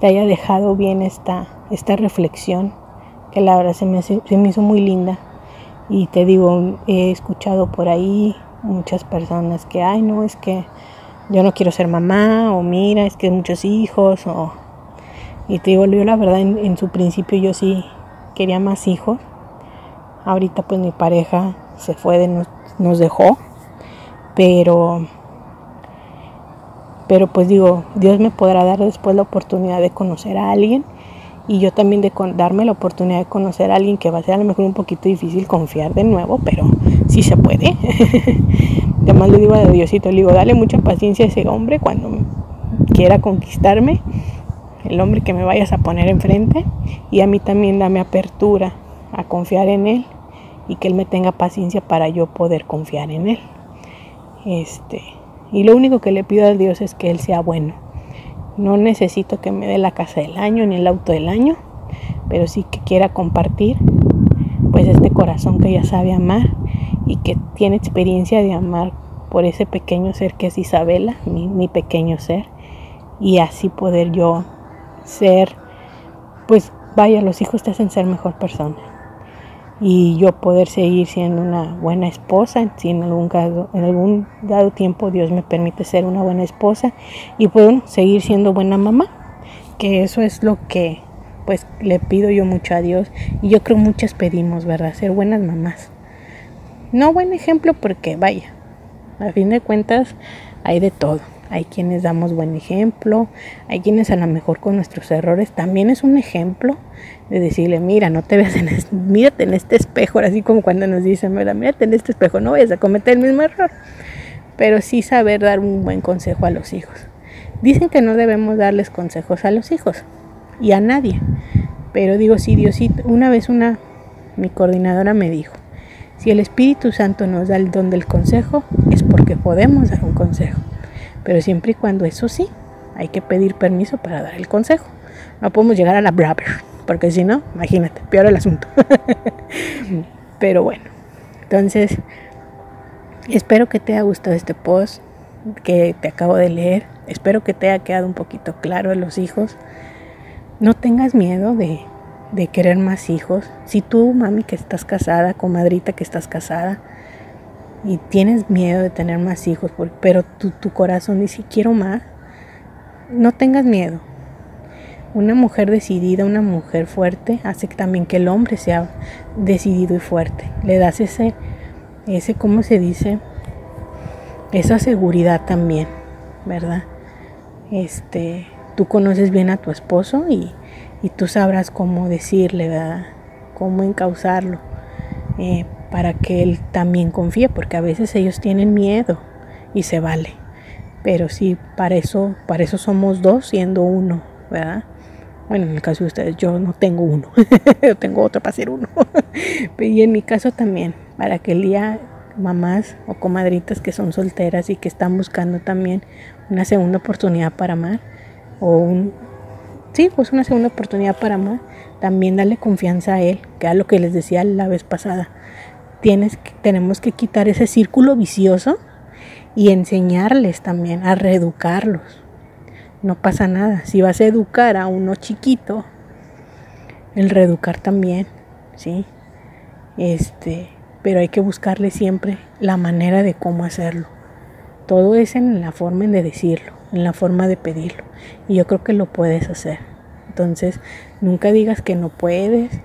te 0.00 0.06
haya 0.06 0.24
dejado 0.24 0.76
bien 0.76 1.02
esta, 1.02 1.46
esta 1.70 1.96
reflexión, 1.96 2.72
que 3.32 3.40
la 3.40 3.56
verdad 3.56 3.72
se 3.72 3.86
me, 3.86 4.02
se 4.02 4.20
me 4.30 4.48
hizo 4.48 4.62
muy 4.62 4.80
linda. 4.80 5.18
Y 5.88 6.06
te 6.08 6.24
digo, 6.24 6.78
he 6.86 7.10
escuchado 7.10 7.72
por 7.72 7.88
ahí 7.88 8.36
muchas 8.62 9.04
personas 9.04 9.64
que, 9.66 9.82
ay, 9.82 10.02
no, 10.02 10.22
es 10.22 10.36
que 10.36 10.64
yo 11.30 11.42
no 11.42 11.52
quiero 11.52 11.72
ser 11.72 11.88
mamá, 11.88 12.52
o 12.54 12.62
mira, 12.62 13.06
es 13.06 13.16
que 13.16 13.30
muchos 13.30 13.64
hijos, 13.64 14.26
o... 14.26 14.52
Y 15.48 15.60
te 15.60 15.70
digo, 15.70 15.86
yo 15.86 16.04
la 16.04 16.16
verdad, 16.16 16.40
en, 16.40 16.76
su 16.76 16.88
principio 16.88 17.38
yo 17.38 17.54
sí 17.54 17.84
quería 18.34 18.58
más 18.60 18.86
hijos. 18.86 19.18
Ahorita 20.24 20.62
pues 20.62 20.80
mi 20.80 20.90
pareja 20.90 21.54
se 21.78 21.94
fue, 21.94 22.18
de, 22.18 22.28
nos, 22.28 22.48
nos 22.78 22.98
dejó, 22.98 23.38
pero 24.34 25.06
pero 27.08 27.26
pues 27.26 27.48
digo, 27.48 27.84
Dios 27.94 28.20
me 28.20 28.30
podrá 28.30 28.64
dar 28.64 28.78
después 28.78 29.16
la 29.16 29.22
oportunidad 29.22 29.80
de 29.80 29.90
conocer 29.90 30.36
a 30.36 30.50
alguien 30.50 30.84
y 31.48 31.58
yo 31.58 31.72
también 31.72 32.02
de 32.02 32.12
darme 32.36 32.66
la 32.66 32.72
oportunidad 32.72 33.18
de 33.18 33.24
conocer 33.24 33.70
a 33.70 33.76
alguien 33.76 33.96
que 33.96 34.10
va 34.10 34.18
a 34.18 34.22
ser 34.22 34.34
a 34.34 34.36
lo 34.38 34.44
mejor 34.44 34.66
un 34.66 34.74
poquito 34.74 35.08
difícil 35.08 35.46
confiar 35.46 35.94
de 35.94 36.04
nuevo, 36.04 36.38
pero 36.44 36.68
sí 37.08 37.22
se 37.22 37.38
puede. 37.38 37.74
Además 39.02 39.30
le 39.30 39.38
digo 39.38 39.54
a 39.54 39.64
Diosito, 39.64 40.10
le 40.10 40.16
digo, 40.16 40.32
dale 40.32 40.54
mucha 40.54 40.78
paciencia 40.78 41.24
a 41.24 41.28
ese 41.28 41.48
hombre 41.48 41.78
cuando 41.78 42.10
quiera 42.92 43.20
conquistarme, 43.20 44.00
el 44.84 45.00
hombre 45.00 45.20
que 45.20 45.32
me 45.32 45.44
vayas 45.44 45.72
a 45.72 45.78
poner 45.78 46.08
enfrente, 46.08 46.64
y 47.10 47.20
a 47.20 47.26
mí 47.26 47.38
también 47.40 47.78
dame 47.78 48.00
apertura 48.00 48.74
a 49.12 49.24
confiar 49.24 49.68
en 49.68 49.86
él 49.86 50.04
y 50.68 50.76
que 50.76 50.88
él 50.88 50.94
me 50.94 51.04
tenga 51.04 51.32
paciencia 51.32 51.80
para 51.80 52.08
yo 52.08 52.26
poder 52.26 52.64
confiar 52.64 53.10
en 53.10 53.28
él. 53.28 53.38
Este, 54.44 55.02
y 55.52 55.64
lo 55.64 55.76
único 55.76 56.00
que 56.00 56.12
le 56.12 56.24
pido 56.24 56.46
a 56.46 56.54
Dios 56.54 56.80
es 56.80 56.94
que 56.94 57.10
él 57.10 57.18
sea 57.18 57.40
bueno. 57.40 57.74
No 58.56 58.76
necesito 58.76 59.40
que 59.40 59.52
me 59.52 59.66
dé 59.66 59.78
la 59.78 59.92
casa 59.92 60.20
del 60.20 60.36
año 60.36 60.66
ni 60.66 60.76
el 60.76 60.86
auto 60.86 61.12
del 61.12 61.28
año, 61.28 61.56
pero 62.28 62.46
sí 62.46 62.64
que 62.70 62.80
quiera 62.80 63.10
compartir 63.10 63.78
pues 64.70 64.86
este 64.86 65.10
corazón 65.10 65.58
que 65.58 65.72
ya 65.72 65.84
sabe 65.84 66.12
amar 66.12 66.50
y 67.06 67.16
que 67.16 67.36
tiene 67.54 67.76
experiencia 67.76 68.42
de 68.42 68.52
amar 68.52 68.92
por 69.30 69.44
ese 69.44 69.66
pequeño 69.66 70.14
ser 70.14 70.34
que 70.34 70.48
es 70.48 70.58
Isabela, 70.58 71.16
mi, 71.26 71.68
pequeño 71.68 72.18
ser, 72.18 72.46
y 73.20 73.38
así 73.38 73.68
poder 73.68 74.12
yo 74.12 74.44
ser, 75.04 75.56
pues 76.46 76.72
vaya, 76.96 77.20
los 77.22 77.42
hijos 77.42 77.62
te 77.62 77.70
hacen 77.70 77.90
ser 77.90 78.06
mejor 78.06 78.38
persona. 78.38 78.76
Y 79.80 80.16
yo 80.16 80.32
poder 80.40 80.66
seguir 80.66 81.06
siendo 81.06 81.40
una 81.40 81.76
buena 81.80 82.08
esposa, 82.08 82.72
si 82.76 82.90
en 82.90 83.02
algún, 83.04 83.28
en 83.72 83.84
algún 83.84 84.26
dado 84.42 84.72
tiempo 84.72 85.10
Dios 85.10 85.30
me 85.30 85.42
permite 85.42 85.84
ser 85.84 86.04
una 86.04 86.22
buena 86.22 86.42
esposa 86.42 86.94
y 87.38 87.46
puedo 87.46 87.82
seguir 87.86 88.22
siendo 88.22 88.52
buena 88.52 88.76
mamá, 88.76 89.06
que 89.78 90.02
eso 90.02 90.20
es 90.20 90.42
lo 90.42 90.58
que 90.66 91.00
pues 91.46 91.66
le 91.80 91.98
pido 91.98 92.28
yo 92.30 92.44
mucho 92.44 92.74
a 92.74 92.82
Dios 92.82 93.10
y 93.40 93.48
yo 93.48 93.62
creo 93.62 93.78
muchas 93.78 94.12
pedimos, 94.12 94.64
¿verdad? 94.64 94.92
Ser 94.94 95.12
buenas 95.12 95.40
mamás. 95.40 95.92
No 96.92 97.12
buen 97.12 97.34
ejemplo 97.34 97.74
porque 97.74 98.16
vaya, 98.16 98.52
a 99.18 99.32
fin 99.32 99.50
de 99.50 99.60
cuentas 99.60 100.14
hay 100.64 100.80
de 100.80 100.90
todo. 100.90 101.20
Hay 101.50 101.64
quienes 101.64 102.02
damos 102.02 102.34
buen 102.34 102.54
ejemplo, 102.56 103.28
hay 103.68 103.80
quienes 103.80 104.10
a 104.10 104.16
lo 104.16 104.26
mejor 104.26 104.60
con 104.60 104.76
nuestros 104.76 105.10
errores 105.10 105.50
también 105.50 105.88
es 105.88 106.02
un 106.02 106.18
ejemplo 106.18 106.76
de 107.30 107.40
decirle, 107.40 107.80
mira, 107.80 108.10
no 108.10 108.22
te 108.22 108.36
veas 108.36 108.54
en 108.56 108.68
este, 108.68 108.94
mírate 108.94 109.44
en 109.44 109.54
este 109.54 109.76
espejo, 109.76 110.18
así 110.18 110.42
como 110.42 110.60
cuando 110.60 110.86
nos 110.86 111.04
dicen, 111.04 111.34
mira, 111.34 111.54
mírate 111.54 111.84
en 111.84 111.94
este 111.94 112.12
espejo, 112.12 112.40
no 112.40 112.52
vayas 112.52 112.70
a 112.70 112.76
cometer 112.76 113.16
el 113.16 113.22
mismo 113.22 113.42
error. 113.42 113.70
Pero 114.56 114.80
sí 114.82 115.02
saber 115.02 115.40
dar 115.40 115.60
un 115.60 115.84
buen 115.84 116.00
consejo 116.00 116.44
a 116.44 116.50
los 116.50 116.72
hijos. 116.72 117.06
Dicen 117.62 117.88
que 117.88 118.02
no 118.02 118.14
debemos 118.14 118.56
darles 118.56 118.90
consejos 118.90 119.44
a 119.44 119.50
los 119.50 119.72
hijos 119.72 120.04
y 120.60 120.72
a 120.72 120.80
nadie. 120.80 121.20
Pero 121.92 122.18
digo, 122.18 122.38
sí, 122.38 122.56
Diosito, 122.56 123.02
una 123.06 123.30
vez 123.30 123.48
una, 123.48 123.78
mi 124.36 124.50
coordinadora 124.50 125.14
me 125.14 125.30
dijo, 125.30 125.54
si 126.18 126.30
el 126.30 126.40
Espíritu 126.40 126.92
Santo 126.92 127.26
nos 127.26 127.48
da 127.48 127.56
el 127.56 127.70
don 127.70 127.90
del 127.90 128.06
consejo, 128.06 128.64
es 128.90 129.02
porque 129.02 129.36
podemos 129.36 129.90
dar 129.90 130.04
un 130.04 130.12
consejo. 130.12 130.60
Pero 131.22 131.40
siempre 131.40 131.72
y 131.72 131.74
cuando 131.74 132.04
eso 132.04 132.28
sí, 132.28 132.48
hay 132.96 133.08
que 133.08 133.22
pedir 133.22 133.54
permiso 133.54 133.98
para 133.98 134.22
dar 134.22 134.34
el 134.34 134.48
consejo. 134.48 134.86
No 135.40 135.50
podemos 135.50 135.76
llegar 135.76 135.94
a 135.94 136.02
la 136.02 136.10
braver, 136.10 136.46
porque 136.86 137.10
si 137.12 137.22
no, 137.22 137.42
imagínate, 137.54 138.02
peor 138.10 138.26
el 138.26 138.36
asunto. 138.36 138.66
Pero 140.40 140.64
bueno, 140.64 140.84
entonces, 141.42 141.98
espero 143.28 143.68
que 143.68 143.78
te 143.78 143.92
haya 143.92 144.02
gustado 144.02 144.34
este 144.34 144.54
post 144.54 145.00
que 145.62 145.94
te 146.00 146.08
acabo 146.08 146.36
de 146.36 146.48
leer. 146.48 146.84
Espero 147.06 147.44
que 147.44 147.54
te 147.54 147.70
haya 147.70 147.84
quedado 147.84 148.06
un 148.06 148.14
poquito 148.14 148.56
claro 148.60 148.90
de 148.90 148.96
los 148.96 149.18
hijos. 149.18 149.56
No 150.60 150.74
tengas 150.74 151.14
miedo 151.14 151.54
de 151.54 151.80
de 152.32 152.48
querer 152.48 152.76
más 152.78 153.10
hijos. 153.10 153.50
Si 153.64 153.80
tú, 153.80 154.12
mami, 154.12 154.44
que 154.44 154.56
estás 154.56 154.84
casada, 154.84 155.34
comadrita 155.34 155.92
que 155.92 156.04
estás 156.04 156.28
casada, 156.28 156.80
y 157.84 157.98
tienes 158.08 158.50
miedo 158.50 158.82
de 158.82 158.90
tener 158.90 159.18
más 159.18 159.46
hijos, 159.46 159.70
pero 160.00 160.24
tu, 160.24 160.70
corazón 160.70 161.20
dice, 161.20 161.44
quiero 161.48 161.72
más, 161.72 162.02
no 163.10 163.32
tengas 163.32 163.64
miedo. 163.64 164.00
Una 165.14 165.34
mujer 165.34 165.70
decidida, 165.70 166.24
una 166.24 166.42
mujer 166.42 166.86
fuerte, 166.86 167.40
hace 167.44 167.66
también 167.68 168.04
que 168.04 168.16
el 168.16 168.28
hombre 168.28 168.56
sea 168.56 168.90
decidido 169.36 169.96
y 169.96 170.00
fuerte. 170.00 170.50
Le 170.64 170.78
das 170.78 171.00
ese, 171.00 171.34
ese, 172.06 172.34
¿cómo 172.34 172.62
se 172.62 172.78
dice? 172.78 173.18
Esa 174.52 174.78
seguridad 174.78 175.42
también, 175.46 175.88
¿verdad? 176.44 176.82
Este, 177.70 178.46
tú 178.76 178.86
conoces 178.86 179.30
bien 179.30 179.50
a 179.50 179.56
tu 179.56 179.70
esposo 179.70 180.26
y, 180.28 180.52
y 181.02 181.10
tú 181.10 181.26
sabrás 181.26 181.70
cómo 181.70 182.08
decirle, 182.08 182.68
¿verdad? 182.68 183.06
Cómo 183.54 183.82
encauzarlo 183.82 184.58
eh, 185.38 185.64
para 185.90 186.14
que 186.14 186.42
él 186.42 186.58
también 186.72 187.10
confíe, 187.10 187.48
porque 187.48 187.76
a 187.76 187.80
veces 187.80 188.14
ellos 188.14 188.40
tienen 188.40 188.74
miedo 188.74 189.18
y 189.74 189.84
se 189.84 190.00
vale. 190.00 190.34
Pero 191.02 191.28
sí, 191.28 191.56
para 191.76 191.96
eso, 191.96 192.34
para 192.46 192.64
eso 192.64 192.78
somos 192.78 193.22
dos 193.22 193.46
siendo 193.46 193.82
uno, 193.82 194.22
¿verdad? 194.50 194.84
Bueno, 195.48 195.64
en 195.64 195.72
el 195.72 195.80
caso 195.80 196.04
de 196.04 196.08
ustedes, 196.08 196.36
yo 196.36 196.58
no 196.58 196.74
tengo 196.74 197.04
uno, 197.04 197.30
yo 197.82 197.96
tengo 197.96 198.22
otro 198.22 198.42
para 198.42 198.54
ser 198.54 198.68
uno. 198.68 198.88
y 199.78 200.02
en 200.02 200.12
mi 200.12 200.22
caso 200.22 200.52
también, 200.52 200.94
para 201.16 201.38
que 201.38 201.52
el 201.52 201.62
día 201.62 202.00
mamás 202.36 202.96
o 203.06 203.14
comadritas 203.14 203.80
que 203.80 203.92
son 203.92 204.12
solteras 204.12 204.70
y 204.70 204.76
que 204.76 204.88
están 204.88 205.16
buscando 205.16 205.60
también 205.60 206.02
una 206.50 206.64
segunda 206.64 206.98
oportunidad 206.98 207.52
para 207.52 207.72
amar 207.72 208.00
o 208.60 208.78
un, 208.78 209.12
sí, 209.98 210.12
pues 210.14 210.30
una 210.30 210.44
segunda 210.44 210.68
oportunidad 210.68 211.16
para 211.16 211.34
amar, 211.34 211.58
también 212.00 212.36
darle 212.36 212.56
confianza 212.56 213.14
a 213.14 213.20
Él, 213.20 213.40
que 213.58 213.66
es 213.66 213.74
lo 213.74 213.88
que 213.88 213.98
les 213.98 214.12
decía 214.12 214.44
la 214.44 214.68
vez 214.68 214.84
pasada. 214.84 215.28
Tienes 216.00 216.38
tenemos 216.62 217.00
que 217.00 217.10
quitar 217.10 217.48
ese 217.48 217.66
círculo 217.66 218.14
vicioso 218.14 218.78
y 219.56 219.70
enseñarles 219.70 220.60
también 220.60 221.04
a 221.04 221.16
reeducarlos. 221.16 222.22
No 223.02 223.16
pasa 223.16 223.48
nada. 223.48 223.86
Si 223.86 224.00
vas 224.00 224.20
a 224.20 224.26
educar 224.26 224.76
a 224.76 224.86
uno 224.86 225.16
chiquito, 225.16 225.84
el 227.16 227.28
reeducar 227.28 227.80
también, 227.80 228.28
¿sí? 228.76 229.04
Este, 229.96 230.68
pero 231.02 231.18
hay 231.18 231.28
que 231.28 231.40
buscarle 231.40 231.90
siempre 231.90 232.38
la 232.60 232.76
manera 232.76 233.24
de 233.24 233.34
cómo 233.34 233.64
hacerlo. 233.64 234.06
Todo 234.86 235.16
es 235.16 235.34
en 235.34 235.60
la 235.60 235.72
forma 235.72 236.06
de 236.06 236.22
decirlo, 236.22 236.74
en 236.92 237.04
la 237.04 237.12
forma 237.12 237.46
de 237.48 237.56
pedirlo. 237.56 238.04
Y 238.48 238.56
yo 238.56 238.66
creo 238.66 238.82
que 238.84 238.92
lo 238.92 239.06
puedes 239.06 239.48
hacer. 239.48 239.78
Entonces, 240.28 240.80
nunca 241.20 241.52
digas 241.52 241.82
que 241.82 241.96
no 241.96 242.08
puedes. 242.08 242.80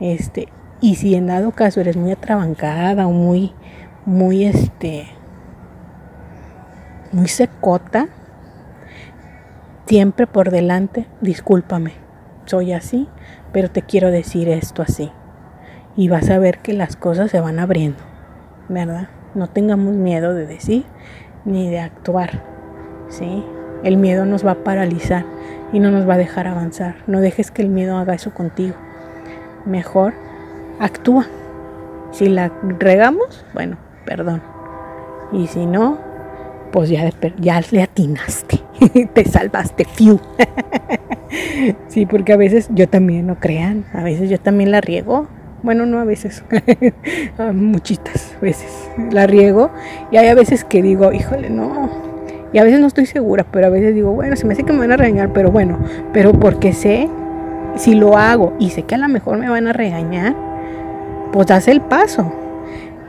Este, 0.00 0.48
y 0.80 0.96
si 0.96 1.14
en 1.14 1.28
dado 1.28 1.52
caso 1.52 1.80
eres 1.80 1.96
muy 1.96 2.12
atrabancada 2.12 3.06
o 3.06 3.12
muy, 3.12 3.52
muy, 4.04 4.44
este, 4.44 5.06
muy 7.12 7.28
secota, 7.28 8.08
siempre 9.86 10.26
por 10.26 10.50
delante, 10.50 11.06
discúlpame, 11.20 11.92
soy 12.44 12.72
así, 12.72 13.08
pero 13.52 13.70
te 13.70 13.82
quiero 13.82 14.10
decir 14.10 14.48
esto 14.48 14.82
así. 14.82 15.10
Y 15.96 16.08
vas 16.08 16.28
a 16.28 16.38
ver 16.38 16.58
que 16.58 16.74
las 16.74 16.96
cosas 16.96 17.30
se 17.30 17.40
van 17.40 17.58
abriendo, 17.58 18.02
¿verdad? 18.68 19.08
No 19.34 19.48
tengamos 19.48 19.94
miedo 19.94 20.34
de 20.34 20.46
decir 20.46 20.84
ni 21.44 21.70
de 21.70 21.80
actuar, 21.80 22.42
¿sí? 23.08 23.44
El 23.82 23.96
miedo 23.96 24.24
nos 24.26 24.46
va 24.46 24.52
a 24.52 24.64
paralizar 24.64 25.24
y 25.72 25.80
no 25.80 25.90
nos 25.90 26.08
va 26.08 26.14
a 26.14 26.18
dejar 26.18 26.46
avanzar. 26.46 26.96
No 27.06 27.20
dejes 27.20 27.50
que 27.50 27.62
el 27.62 27.68
miedo 27.68 27.96
haga 27.96 28.14
eso 28.14 28.32
contigo. 28.32 28.74
Mejor 29.64 30.14
actúa. 30.78 31.26
Si 32.12 32.28
la 32.28 32.52
regamos, 32.78 33.44
bueno, 33.52 33.76
perdón. 34.04 34.42
Y 35.32 35.46
si 35.48 35.66
no, 35.66 35.98
pues 36.72 36.90
ya, 36.90 37.10
ya 37.38 37.62
le 37.70 37.82
atinaste, 37.82 38.60
te 39.14 39.24
salvaste, 39.24 39.84
fiu. 39.84 40.20
sí, 41.88 42.06
porque 42.06 42.32
a 42.32 42.36
veces 42.36 42.68
yo 42.70 42.88
también, 42.88 43.26
no 43.26 43.38
crean, 43.40 43.84
a 43.92 44.02
veces 44.02 44.30
yo 44.30 44.38
también 44.38 44.70
la 44.70 44.80
riego. 44.80 45.28
Bueno, 45.62 45.84
no 45.84 45.98
a 45.98 46.04
veces, 46.04 46.44
muchitas 47.54 48.36
veces 48.40 48.88
la 49.10 49.26
riego. 49.26 49.70
Y 50.12 50.16
hay 50.16 50.28
a 50.28 50.34
veces 50.34 50.64
que 50.64 50.80
digo, 50.80 51.12
híjole, 51.12 51.50
no. 51.50 52.05
Y 52.56 52.58
a 52.58 52.64
veces 52.64 52.80
no 52.80 52.86
estoy 52.86 53.04
segura, 53.04 53.44
pero 53.52 53.66
a 53.66 53.68
veces 53.68 53.94
digo, 53.94 54.12
bueno, 54.12 54.34
se 54.34 54.46
me 54.46 54.54
hace 54.54 54.62
que 54.62 54.72
me 54.72 54.78
van 54.78 54.92
a 54.92 54.96
regañar, 54.96 55.30
pero 55.34 55.50
bueno, 55.50 55.78
pero 56.14 56.32
porque 56.32 56.72
sé, 56.72 57.06
si 57.76 57.94
lo 57.94 58.16
hago 58.16 58.54
y 58.58 58.70
sé 58.70 58.84
que 58.84 58.94
a 58.94 58.98
lo 58.98 59.08
mejor 59.08 59.36
me 59.36 59.50
van 59.50 59.66
a 59.66 59.74
regañar, 59.74 60.34
pues 61.34 61.48
das 61.48 61.68
el 61.68 61.82
paso 61.82 62.32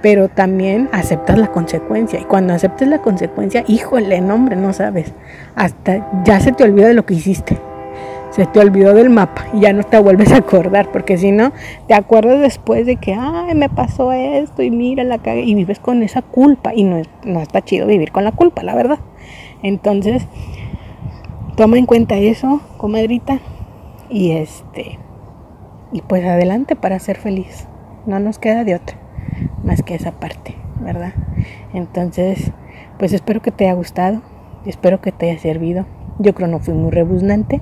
pero 0.02 0.28
también 0.28 0.90
aceptas 0.92 1.38
la 1.38 1.48
consecuencia. 1.48 2.20
Y 2.20 2.26
cuando 2.26 2.54
aceptes 2.54 2.90
la 2.90 3.00
consecuencia, 3.00 3.64
híjole, 3.68 4.20
no 4.22 4.36
hombre, 4.36 4.58
no 4.58 4.74
sabes. 4.74 5.14
Hasta 5.56 6.06
ya 6.24 6.40
se 6.40 6.52
te 6.52 6.64
olvida 6.66 6.88
de 6.88 6.94
lo 6.94 7.06
que 7.06 7.14
hiciste. 7.14 7.58
Se 8.30 8.46
te 8.46 8.60
olvidó 8.60 8.94
del 8.94 9.10
mapa 9.10 9.48
y 9.54 9.62
ya 9.62 9.74
no 9.74 9.84
te 9.84 9.98
vuelves 10.00 10.32
a 10.32 10.38
acordar, 10.38 10.92
porque 10.92 11.18
si 11.18 11.32
no, 11.32 11.52
te 11.88 11.94
acuerdas 11.94 12.40
después 12.40 12.86
de 12.86 12.98
que, 12.98 13.14
ay, 13.14 13.56
me 13.56 13.70
pasó 13.70 14.12
esto 14.12 14.62
y 14.62 14.70
mira 14.70 15.04
la 15.04 15.18
cagué, 15.18 15.42
y 15.42 15.56
vives 15.56 15.80
con 15.80 16.04
esa 16.04 16.22
culpa. 16.22 16.74
Y 16.76 16.84
no, 16.84 17.02
no 17.24 17.42
está 17.42 17.62
chido 17.62 17.88
vivir 17.88 18.12
con 18.12 18.24
la 18.24 18.32
culpa, 18.32 18.64
la 18.64 18.76
verdad. 18.76 19.00
Entonces, 19.64 20.28
toma 21.56 21.78
en 21.78 21.86
cuenta 21.86 22.18
eso, 22.18 22.62
comadrita, 22.78 23.40
y 24.10 24.32
este, 24.32 25.00
y 25.92 26.02
pues 26.02 26.24
adelante 26.26 26.76
para 26.76 27.00
ser 27.00 27.18
feliz. 27.18 27.68
No 28.06 28.20
nos 28.20 28.40
queda 28.40 28.64
de 28.64 28.76
otra 28.76 28.98
más 29.64 29.84
que 29.84 29.96
esa 29.96 30.12
parte, 30.12 30.56
¿verdad? 30.80 31.14
Entonces, 31.74 32.52
pues 32.98 33.14
espero 33.14 33.42
que 33.42 33.52
te 33.52 33.66
haya 33.66 33.74
gustado, 33.74 34.22
espero 34.66 35.02
que 35.02 35.12
te 35.12 35.30
haya 35.30 35.40
servido. 35.40 35.86
Yo 36.20 36.34
creo 36.34 36.48
no 36.48 36.60
fui 36.60 36.74
muy 36.74 36.92
rebuznante. 36.92 37.62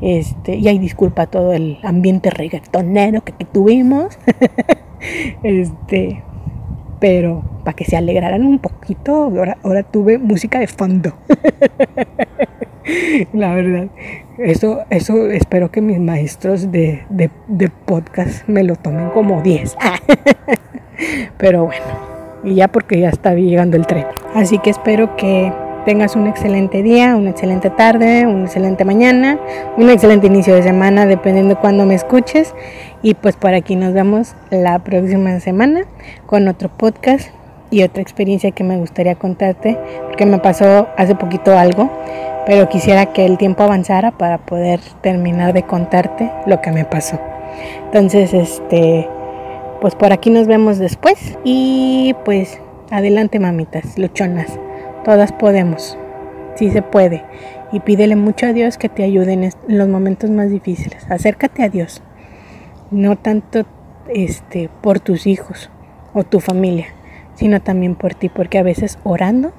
Este, 0.00 0.56
y 0.56 0.68
hay 0.68 0.78
disculpa 0.78 1.26
todo 1.26 1.52
el 1.52 1.78
ambiente 1.82 2.30
reggaetonero 2.30 3.22
que, 3.22 3.32
tuvimos. 3.44 4.18
este, 5.42 6.22
pero 7.00 7.42
para 7.64 7.74
que 7.74 7.84
se 7.84 7.96
alegraran 7.96 8.44
un 8.44 8.58
poquito, 8.58 9.14
ahora, 9.14 9.58
ahora 9.62 9.82
tuve 9.82 10.18
música 10.18 10.58
de 10.58 10.66
fondo. 10.66 11.14
La 13.32 13.54
verdad, 13.54 13.88
eso, 14.38 14.80
eso 14.88 15.30
espero 15.30 15.70
que 15.70 15.82
mis 15.82 15.98
maestros 15.98 16.72
de, 16.72 17.02
de, 17.10 17.30
de 17.46 17.68
podcast 17.68 18.48
me 18.48 18.64
lo 18.64 18.76
tomen 18.76 19.10
como 19.10 19.42
10. 19.42 19.76
Pero 21.38 21.66
bueno, 21.66 21.84
y 22.44 22.54
ya 22.54 22.68
porque 22.68 23.00
ya 23.00 23.10
está 23.10 23.34
llegando 23.34 23.76
el 23.76 23.86
tren. 23.86 24.06
Así 24.34 24.58
que 24.58 24.70
espero 24.70 25.16
que 25.16 25.52
tengas 25.88 26.16
un 26.16 26.26
excelente 26.26 26.82
día, 26.82 27.16
una 27.16 27.30
excelente 27.30 27.70
tarde, 27.70 28.26
una 28.26 28.44
excelente 28.44 28.84
mañana, 28.84 29.38
un 29.78 29.88
excelente 29.88 30.26
inicio 30.26 30.54
de 30.54 30.62
semana, 30.62 31.06
dependiendo 31.06 31.54
de 31.54 31.60
cuándo 31.62 31.86
me 31.86 31.94
escuches. 31.94 32.54
Y 33.00 33.14
pues 33.14 33.36
por 33.36 33.54
aquí 33.54 33.74
nos 33.74 33.94
vemos 33.94 34.34
la 34.50 34.80
próxima 34.80 35.40
semana 35.40 35.86
con 36.26 36.46
otro 36.46 36.68
podcast 36.68 37.30
y 37.70 37.84
otra 37.84 38.02
experiencia 38.02 38.50
que 38.50 38.64
me 38.64 38.76
gustaría 38.76 39.14
contarte, 39.14 39.78
porque 40.08 40.26
me 40.26 40.36
pasó 40.36 40.88
hace 40.98 41.14
poquito 41.14 41.56
algo, 41.56 41.88
pero 42.44 42.68
quisiera 42.68 43.06
que 43.14 43.24
el 43.24 43.38
tiempo 43.38 43.62
avanzara 43.62 44.10
para 44.10 44.36
poder 44.36 44.80
terminar 45.00 45.54
de 45.54 45.62
contarte 45.62 46.30
lo 46.44 46.60
que 46.60 46.70
me 46.70 46.84
pasó. 46.84 47.18
Entonces, 47.86 48.34
este, 48.34 49.08
pues 49.80 49.94
por 49.94 50.12
aquí 50.12 50.28
nos 50.28 50.48
vemos 50.48 50.76
después. 50.76 51.38
Y 51.44 52.14
pues 52.26 52.60
adelante 52.90 53.38
mamitas, 53.38 53.96
luchonas. 53.96 54.58
Todas 55.08 55.32
podemos. 55.32 55.96
Sí 56.56 56.70
se 56.70 56.82
puede. 56.82 57.24
Y 57.72 57.80
pídele 57.80 58.14
mucho 58.14 58.44
a 58.44 58.52
Dios 58.52 58.76
que 58.76 58.90
te 58.90 59.04
ayude 59.04 59.32
en 59.32 59.50
los 59.66 59.88
momentos 59.88 60.28
más 60.28 60.50
difíciles. 60.50 61.10
Acércate 61.10 61.62
a 61.62 61.70
Dios. 61.70 62.02
No 62.90 63.16
tanto 63.16 63.64
este, 64.10 64.68
por 64.82 65.00
tus 65.00 65.26
hijos 65.26 65.70
o 66.12 66.24
tu 66.24 66.40
familia, 66.40 66.88
sino 67.36 67.62
también 67.62 67.94
por 67.94 68.14
ti, 68.14 68.28
porque 68.28 68.58
a 68.58 68.62
veces 68.62 68.98
orando 69.02 69.54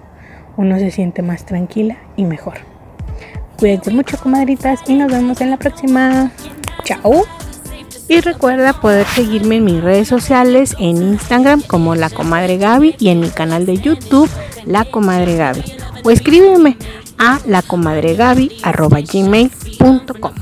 uno 0.56 0.78
se 0.78 0.92
siente 0.92 1.24
más 1.24 1.48
tranquila 1.48 1.98
y 2.16 2.26
mejor. 2.26 2.60
Cuídense 3.58 3.90
mucho, 3.90 4.20
comadritas, 4.20 4.82
y 4.86 4.94
nos 4.94 5.12
vemos 5.12 5.42
en 5.42 5.50
la 5.50 5.58
próxima. 5.58 6.32
Chao. 6.84 7.24
Y 8.08 8.22
recuerda 8.22 8.74
poder 8.74 9.08
seguirme 9.08 9.56
en 9.56 9.66
mis 9.66 9.82
redes 9.82 10.08
sociales, 10.08 10.76
en 10.80 10.98
Instagram 10.98 11.64
como 11.64 11.96
La 11.96 12.12
Comadre 12.12 12.58
Gaby 12.58 12.98
y 13.00 13.10
en 13.10 13.20
mi 13.20 13.30
canal 13.30 13.66
de 13.66 13.78
YouTube 13.78 14.30
La 14.66 14.86
Comadre 14.86 15.36
Gaby. 15.36 15.64
O 16.04 16.12
escríbeme 16.12 16.78
a 17.18 17.40
lacomadregaby.gmail.com 17.46 20.34